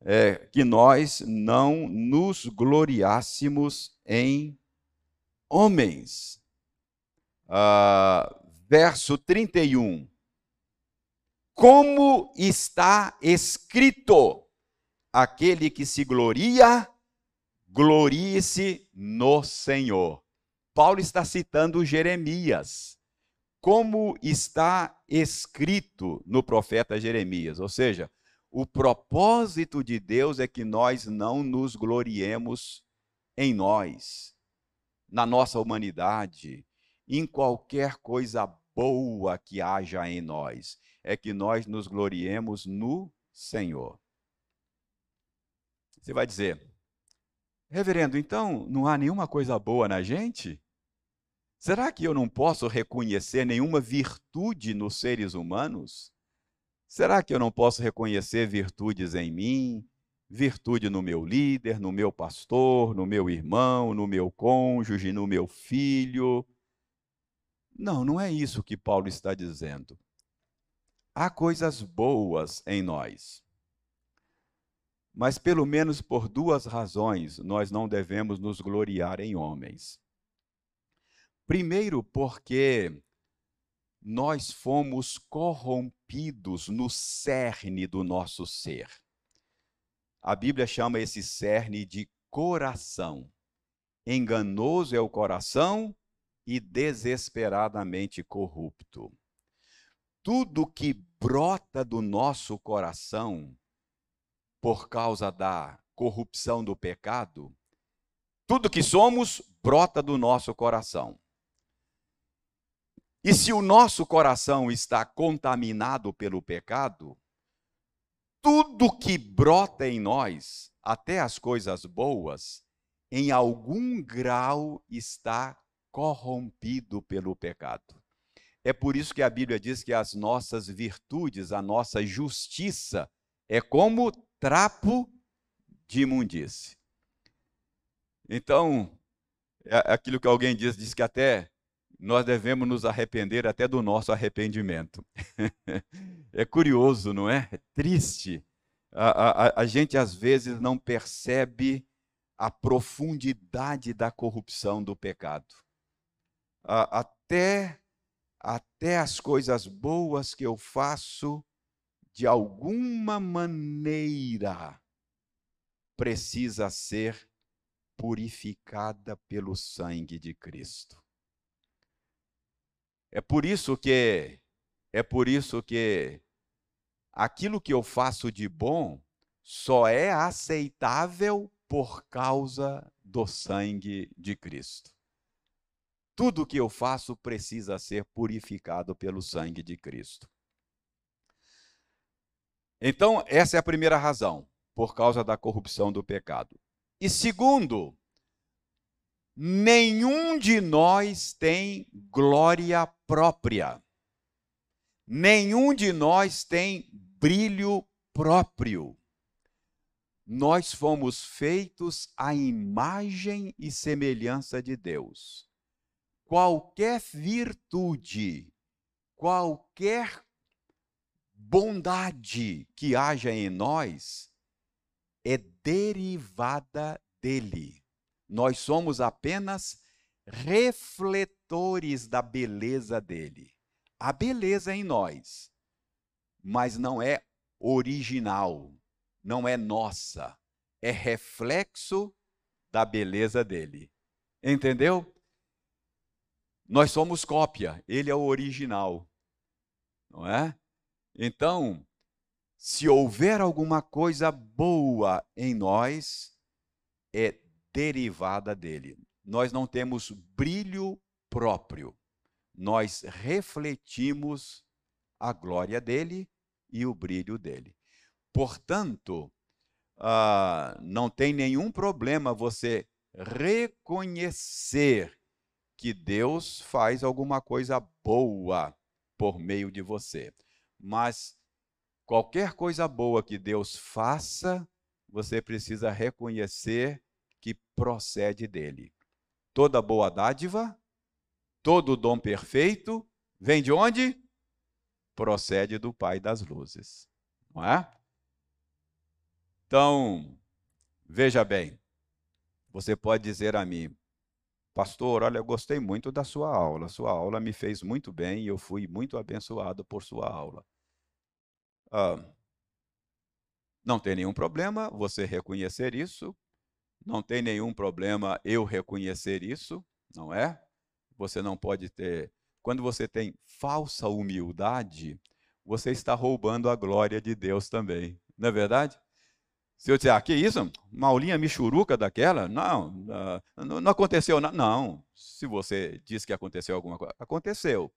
é, 0.00 0.36
que 0.52 0.62
nós 0.62 1.20
não 1.26 1.88
nos 1.88 2.46
gloriássemos 2.46 3.98
em 4.06 4.56
homens. 5.50 6.40
Ah, 7.48 8.41
verso 8.72 9.18
31. 9.18 10.08
Como 11.54 12.32
está 12.34 13.14
escrito: 13.20 14.48
aquele 15.12 15.68
que 15.68 15.84
se 15.84 16.04
gloria, 16.04 16.88
glorie-se 17.68 18.88
no 18.94 19.42
Senhor. 19.42 20.24
Paulo 20.72 21.00
está 21.00 21.22
citando 21.22 21.84
Jeremias, 21.84 22.98
como 23.60 24.16
está 24.22 24.98
escrito 25.06 26.22
no 26.24 26.42
profeta 26.42 26.98
Jeremias. 26.98 27.60
Ou 27.60 27.68
seja, 27.68 28.10
o 28.50 28.64
propósito 28.64 29.84
de 29.84 30.00
Deus 30.00 30.38
é 30.38 30.48
que 30.48 30.64
nós 30.64 31.04
não 31.04 31.42
nos 31.42 31.76
gloriemos 31.76 32.82
em 33.36 33.52
nós, 33.52 34.34
na 35.06 35.26
nossa 35.26 35.60
humanidade, 35.60 36.64
em 37.06 37.26
qualquer 37.26 37.96
coisa 37.96 38.46
boa 38.74 39.38
que 39.38 39.60
haja 39.60 40.08
em 40.08 40.20
nós. 40.20 40.78
É 41.02 41.16
que 41.16 41.32
nós 41.32 41.66
nos 41.66 41.86
gloriemos 41.86 42.66
no 42.66 43.12
Senhor. 43.32 43.98
Você 46.00 46.12
vai 46.12 46.26
dizer, 46.26 46.60
reverendo, 47.70 48.18
então 48.18 48.66
não 48.68 48.86
há 48.86 48.98
nenhuma 48.98 49.28
coisa 49.28 49.58
boa 49.58 49.88
na 49.88 50.02
gente? 50.02 50.60
Será 51.58 51.92
que 51.92 52.04
eu 52.04 52.12
não 52.12 52.28
posso 52.28 52.66
reconhecer 52.66 53.44
nenhuma 53.44 53.80
virtude 53.80 54.74
nos 54.74 54.98
seres 54.98 55.34
humanos? 55.34 56.12
Será 56.88 57.22
que 57.22 57.32
eu 57.32 57.38
não 57.38 57.52
posso 57.52 57.80
reconhecer 57.80 58.48
virtudes 58.48 59.14
em 59.14 59.30
mim, 59.30 59.88
virtude 60.28 60.88
no 60.88 61.02
meu 61.02 61.24
líder, 61.24 61.78
no 61.78 61.92
meu 61.92 62.10
pastor, 62.10 62.94
no 62.94 63.04
meu 63.04 63.28
irmão, 63.28 63.92
no 63.92 64.06
meu 64.06 64.30
cônjuge, 64.30 65.12
no 65.12 65.26
meu 65.26 65.46
filho. 65.46 66.44
Não, 67.78 68.04
não 68.04 68.20
é 68.20 68.30
isso 68.30 68.62
que 68.62 68.76
Paulo 68.76 69.08
está 69.08 69.34
dizendo. 69.34 69.98
Há 71.14 71.28
coisas 71.28 71.82
boas 71.82 72.62
em 72.66 72.82
nós. 72.82 73.42
Mas, 75.14 75.36
pelo 75.36 75.66
menos 75.66 76.00
por 76.00 76.28
duas 76.28 76.64
razões, 76.64 77.38
nós 77.38 77.70
não 77.70 77.86
devemos 77.86 78.38
nos 78.38 78.60
gloriar 78.60 79.20
em 79.20 79.36
homens. 79.36 80.00
Primeiro, 81.46 82.02
porque 82.02 83.02
nós 84.00 84.50
fomos 84.50 85.18
corrompidos 85.18 86.68
no 86.68 86.88
cerne 86.88 87.86
do 87.86 88.02
nosso 88.02 88.46
ser. 88.46 88.88
A 90.22 90.34
Bíblia 90.34 90.66
chama 90.66 90.98
esse 90.98 91.22
cerne 91.22 91.84
de 91.84 92.08
coração. 92.30 93.30
Enganoso 94.06 94.96
é 94.96 95.00
o 95.00 95.10
coração 95.10 95.94
e 96.46 96.58
desesperadamente 96.60 98.22
corrupto. 98.22 99.12
Tudo 100.22 100.66
que 100.66 100.94
brota 101.20 101.84
do 101.84 102.00
nosso 102.00 102.58
coração 102.58 103.56
por 104.60 104.88
causa 104.88 105.30
da 105.30 105.78
corrupção 105.94 106.64
do 106.64 106.76
pecado, 106.76 107.54
tudo 108.46 108.70
que 108.70 108.82
somos 108.82 109.42
brota 109.62 110.02
do 110.02 110.16
nosso 110.16 110.54
coração. 110.54 111.18
E 113.24 113.32
se 113.32 113.52
o 113.52 113.62
nosso 113.62 114.04
coração 114.04 114.70
está 114.70 115.04
contaminado 115.04 116.12
pelo 116.12 116.42
pecado, 116.42 117.16
tudo 118.42 118.90
que 118.98 119.16
brota 119.16 119.86
em 119.86 120.00
nós, 120.00 120.72
até 120.82 121.20
as 121.20 121.38
coisas 121.38 121.84
boas, 121.86 122.64
em 123.12 123.30
algum 123.30 124.02
grau 124.02 124.82
está 124.90 125.56
corrompido 125.92 127.02
pelo 127.02 127.36
pecado. 127.36 128.02
É 128.64 128.72
por 128.72 128.96
isso 128.96 129.14
que 129.14 129.22
a 129.22 129.30
Bíblia 129.30 129.60
diz 129.60 129.84
que 129.84 129.92
as 129.92 130.14
nossas 130.14 130.66
virtudes, 130.66 131.52
a 131.52 131.60
nossa 131.60 132.04
justiça, 132.04 133.08
é 133.48 133.60
como 133.60 134.10
trapo 134.40 135.12
de 135.86 136.02
imundície. 136.02 136.76
Então, 138.28 138.90
é 139.64 139.92
aquilo 139.92 140.18
que 140.18 140.26
alguém 140.26 140.56
diz, 140.56 140.76
diz 140.76 140.94
que 140.94 141.02
até 141.02 141.50
nós 141.98 142.24
devemos 142.24 142.66
nos 142.66 142.84
arrepender 142.84 143.46
até 143.46 143.68
do 143.68 143.82
nosso 143.82 144.10
arrependimento. 144.10 145.04
é 146.32 146.44
curioso, 146.44 147.12
não 147.12 147.28
é? 147.28 147.48
É 147.52 147.58
triste. 147.74 148.44
A, 148.92 149.48
a, 149.48 149.60
a 149.60 149.66
gente 149.66 149.96
às 149.98 150.14
vezes 150.14 150.60
não 150.60 150.78
percebe 150.78 151.86
a 152.38 152.50
profundidade 152.50 153.92
da 153.92 154.10
corrupção 154.10 154.82
do 154.82 154.96
pecado. 154.96 155.54
Até, 156.64 157.80
até 158.38 158.98
as 158.98 159.18
coisas 159.20 159.66
boas 159.66 160.34
que 160.34 160.44
eu 160.44 160.56
faço, 160.56 161.44
de 162.12 162.26
alguma 162.26 163.18
maneira 163.18 164.80
precisa 165.96 166.68
ser 166.70 167.28
purificada 167.96 169.16
pelo 169.28 169.56
sangue 169.56 170.18
de 170.18 170.34
Cristo. 170.34 171.02
É 173.10 173.20
por 173.20 173.44
isso 173.44 173.76
que 173.76 174.40
é 174.92 175.02
por 175.02 175.28
isso 175.28 175.62
que 175.62 176.20
aquilo 177.12 177.60
que 177.60 177.72
eu 177.72 177.82
faço 177.82 178.30
de 178.30 178.48
bom 178.48 179.00
só 179.42 179.86
é 179.88 180.10
aceitável 180.10 181.50
por 181.68 182.04
causa 182.04 182.90
do 183.02 183.26
sangue 183.26 184.10
de 184.16 184.36
Cristo. 184.36 184.91
Tudo 186.14 186.46
que 186.46 186.58
eu 186.58 186.68
faço 186.68 187.16
precisa 187.16 187.78
ser 187.78 188.04
purificado 188.04 188.94
pelo 188.94 189.22
sangue 189.22 189.62
de 189.62 189.76
Cristo. 189.76 190.28
Então, 192.80 193.24
essa 193.26 193.56
é 193.56 193.60
a 193.60 193.62
primeira 193.62 193.96
razão, 193.96 194.48
por 194.74 194.94
causa 194.94 195.22
da 195.22 195.36
corrupção 195.36 195.92
do 195.92 196.02
pecado. 196.02 196.58
E 197.00 197.08
segundo, 197.08 197.96
nenhum 199.36 200.38
de 200.38 200.60
nós 200.60 201.32
tem 201.32 201.86
glória 202.10 202.86
própria. 203.06 203.82
Nenhum 205.06 205.72
de 205.72 205.92
nós 205.92 206.44
tem 206.44 206.88
brilho 206.92 207.86
próprio. 208.12 208.96
Nós 210.26 210.74
fomos 210.74 211.24
feitos 211.24 212.12
à 212.16 212.34
imagem 212.34 213.54
e 213.58 213.70
semelhança 213.70 214.62
de 214.62 214.76
Deus. 214.76 215.51
Qualquer 216.32 216.98
virtude, 217.12 218.50
qualquer 219.14 220.24
bondade 221.34 222.66
que 222.74 222.96
haja 222.96 223.30
em 223.30 223.50
nós 223.50 224.32
é 225.26 225.36
derivada 225.36 226.98
dele. 227.20 227.84
Nós 228.26 228.58
somos 228.60 228.98
apenas 228.98 229.82
refletores 230.26 232.08
da 232.08 232.22
beleza 232.22 232.98
dele. 232.98 233.54
A 234.00 234.10
beleza 234.10 234.74
em 234.74 234.82
nós, 234.82 235.52
mas 236.42 236.78
não 236.78 237.02
é 237.02 237.22
original, 237.60 238.74
não 239.22 239.46
é 239.46 239.58
nossa, 239.58 240.34
é 240.80 240.90
reflexo 240.90 242.10
da 242.72 242.86
beleza 242.86 243.44
dele. 243.44 243.92
Entendeu? 244.42 245.14
Nós 246.72 246.90
somos 246.90 247.22
cópia, 247.22 247.84
ele 247.86 248.10
é 248.10 248.14
o 248.14 248.22
original. 248.22 249.06
Não 250.10 250.26
é? 250.26 250.58
Então, 251.14 251.86
se 252.56 252.88
houver 252.88 253.42
alguma 253.42 253.82
coisa 253.82 254.32
boa 254.32 255.22
em 255.36 255.52
nós, 255.52 256.34
é 257.12 257.38
derivada 257.74 258.54
dele. 258.54 258.96
Nós 259.22 259.52
não 259.52 259.66
temos 259.66 260.10
brilho 260.10 260.98
próprio. 261.28 261.94
Nós 262.54 263.02
refletimos 263.02 264.64
a 265.20 265.30
glória 265.30 265.78
dele 265.78 266.26
e 266.70 266.86
o 266.86 266.94
brilho 266.94 267.36
dele. 267.36 267.76
Portanto, 268.32 269.30
uh, 269.98 270.80
não 270.80 271.10
tem 271.10 271.34
nenhum 271.34 271.70
problema 271.70 272.32
você 272.32 272.88
reconhecer 273.14 275.14
que 275.82 275.92
Deus 275.92 276.60
faz 276.60 277.02
alguma 277.02 277.40
coisa 277.40 277.80
boa 278.04 278.72
por 279.18 279.36
meio 279.36 279.68
de 279.68 279.82
você. 279.82 280.32
Mas 280.78 281.36
qualquer 282.06 282.52
coisa 282.52 282.86
boa 282.86 283.20
que 283.20 283.36
Deus 283.36 283.74
faça, 283.74 284.64
você 285.08 285.42
precisa 285.42 285.90
reconhecer 285.90 287.02
que 287.40 287.54
procede 287.74 288.46
dele. 288.46 288.94
Toda 289.52 289.82
boa 289.82 290.08
dádiva, 290.08 290.80
todo 291.64 291.96
dom 291.96 292.16
perfeito, 292.16 293.04
vem 293.40 293.60
de 293.60 293.72
onde? 293.72 294.16
Procede 295.16 295.78
do 295.78 295.92
Pai 295.92 296.20
das 296.20 296.42
luzes. 296.42 297.08
Não 297.52 297.64
é? 297.64 297.92
Então, 299.66 300.38
veja 301.04 301.44
bem, 301.44 301.76
você 302.70 302.94
pode 302.94 303.24
dizer 303.24 303.56
a 303.56 303.66
mim, 303.66 303.92
Pastor, 304.74 305.22
olha, 305.22 305.38
eu 305.38 305.44
gostei 305.44 305.80
muito 305.80 306.12
da 306.12 306.24
sua 306.24 306.54
aula. 306.54 306.86
Sua 306.88 307.10
aula 307.10 307.40
me 307.40 307.52
fez 307.54 307.82
muito 307.82 308.12
bem 308.12 308.44
e 308.44 308.48
eu 308.48 308.58
fui 308.58 308.86
muito 308.86 309.16
abençoado 309.16 309.82
por 309.84 310.02
sua 310.02 310.28
aula. 310.28 310.62
Ah, 311.90 312.18
não 313.84 313.98
tem 313.98 314.14
nenhum 314.16 314.32
problema 314.32 314.90
você 314.90 315.24
reconhecer 315.24 315.94
isso, 315.94 316.34
não 317.04 317.22
tem 317.22 317.42
nenhum 317.42 317.74
problema 317.74 318.40
eu 318.44 318.64
reconhecer 318.64 319.42
isso, 319.42 319.84
não 320.14 320.32
é? 320.34 320.62
Você 321.18 321.42
não 321.42 321.56
pode 321.56 321.90
ter. 321.90 322.32
Quando 322.62 322.82
você 322.82 323.08
tem 323.08 323.34
falsa 323.44 324.08
humildade, 324.08 325.20
você 325.64 325.90
está 325.92 326.14
roubando 326.14 326.70
a 326.70 326.76
glória 326.76 327.20
de 327.20 327.34
Deus 327.34 327.68
também, 327.68 328.20
não 328.38 328.48
é 328.48 328.52
verdade? 328.52 328.98
Se 329.82 329.90
eu 329.90 329.96
disser, 329.96 330.14
ah, 330.14 330.20
que 330.22 330.32
isso? 330.32 330.70
Uma 330.92 331.08
aulinha 331.08 331.36
michuruca 331.36 331.96
daquela? 331.96 332.46
Não, 332.46 333.04
ah, 333.10 333.42
não, 333.56 333.80
não 333.80 333.90
aconteceu 333.90 334.40
nada. 334.40 334.56
Não, 334.56 335.04
se 335.12 335.44
você 335.44 336.00
diz 336.04 336.24
que 336.24 336.32
aconteceu 336.32 336.76
alguma 336.76 336.96
coisa, 336.96 337.12
aconteceu. 337.18 337.92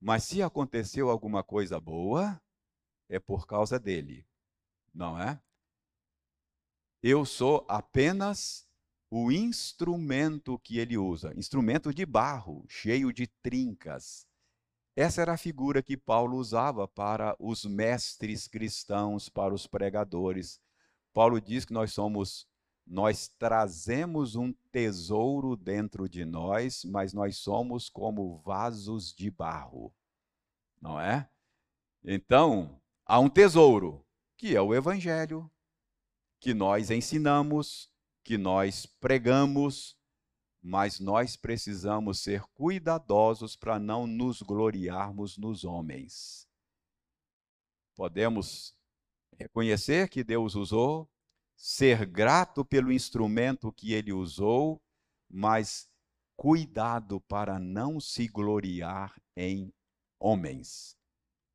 Mas 0.00 0.24
se 0.24 0.42
aconteceu 0.42 1.08
alguma 1.10 1.44
coisa 1.44 1.78
boa, 1.78 2.42
é 3.08 3.20
por 3.20 3.46
causa 3.46 3.78
dele, 3.78 4.26
não 4.92 5.16
é? 5.16 5.40
Eu 7.00 7.24
sou 7.24 7.64
apenas 7.68 8.66
o 9.08 9.30
instrumento 9.30 10.58
que 10.58 10.80
ele 10.80 10.98
usa, 10.98 11.32
instrumento 11.38 11.94
de 11.94 12.04
barro, 12.04 12.64
cheio 12.68 13.12
de 13.12 13.28
trincas. 13.28 14.26
Essa 14.96 15.22
era 15.22 15.34
a 15.34 15.38
figura 15.38 15.84
que 15.84 15.96
Paulo 15.96 16.36
usava 16.36 16.88
para 16.88 17.36
os 17.38 17.64
mestres 17.64 18.48
cristãos, 18.48 19.28
para 19.28 19.54
os 19.54 19.68
pregadores. 19.68 20.63
Paulo 21.14 21.40
diz 21.40 21.64
que 21.64 21.72
nós 21.72 21.92
somos, 21.92 22.48
nós 22.84 23.28
trazemos 23.28 24.34
um 24.34 24.52
tesouro 24.72 25.56
dentro 25.56 26.08
de 26.08 26.24
nós, 26.24 26.84
mas 26.84 27.12
nós 27.12 27.38
somos 27.38 27.88
como 27.88 28.38
vasos 28.38 29.14
de 29.14 29.30
barro, 29.30 29.94
não 30.82 31.00
é? 31.00 31.30
Então, 32.02 32.82
há 33.06 33.20
um 33.20 33.30
tesouro, 33.30 34.04
que 34.36 34.56
é 34.56 34.60
o 34.60 34.74
Evangelho, 34.74 35.48
que 36.40 36.52
nós 36.52 36.90
ensinamos, 36.90 37.88
que 38.24 38.36
nós 38.36 38.84
pregamos, 38.84 39.96
mas 40.60 40.98
nós 40.98 41.36
precisamos 41.36 42.18
ser 42.18 42.42
cuidadosos 42.54 43.54
para 43.54 43.78
não 43.78 44.04
nos 44.06 44.42
gloriarmos 44.42 45.38
nos 45.38 45.64
homens. 45.64 46.48
Podemos 47.94 48.76
reconhecer 49.38 50.08
que 50.08 50.24
Deus 50.24 50.54
usou, 50.54 51.08
ser 51.56 52.06
grato 52.06 52.64
pelo 52.64 52.92
instrumento 52.92 53.72
que 53.72 53.92
ele 53.92 54.12
usou, 54.12 54.80
mas 55.28 55.88
cuidado 56.36 57.20
para 57.22 57.58
não 57.58 58.00
se 58.00 58.26
gloriar 58.26 59.14
em 59.36 59.72
homens. 60.18 60.96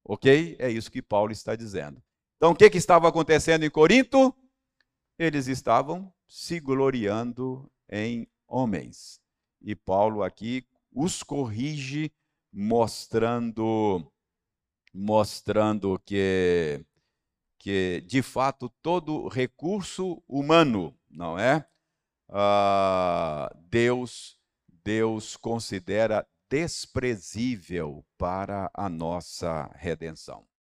Ok? 0.03 0.55
É 0.59 0.69
isso 0.69 0.91
que 0.91 1.01
Paulo 1.01 1.31
está 1.31 1.55
dizendo. 1.55 2.01
Então, 2.37 2.51
o 2.51 2.55
que, 2.55 2.69
que 2.69 2.77
estava 2.77 3.07
acontecendo 3.07 3.63
em 3.63 3.69
Corinto? 3.69 4.33
Eles 5.17 5.47
estavam 5.47 6.13
se 6.27 6.59
gloriando 6.59 7.69
em 7.89 8.27
homens. 8.47 9.19
E 9.61 9.75
Paulo 9.75 10.23
aqui 10.23 10.65
os 10.91 11.21
corrige, 11.21 12.11
mostrando, 12.51 14.09
mostrando 14.93 15.99
que, 16.05 16.83
que 17.59 18.01
de 18.07 18.21
fato 18.21 18.69
todo 18.81 19.27
recurso 19.27 20.23
humano, 20.27 20.97
não 21.09 21.37
é? 21.37 21.67
Ah, 22.29 23.51
Deus, 23.69 24.39
Deus 24.83 25.35
considera 25.35 26.25
desprezível 26.49 28.03
para 28.17 28.71
a 28.73 28.89
nossa 28.89 29.69
redenção. 29.75 30.49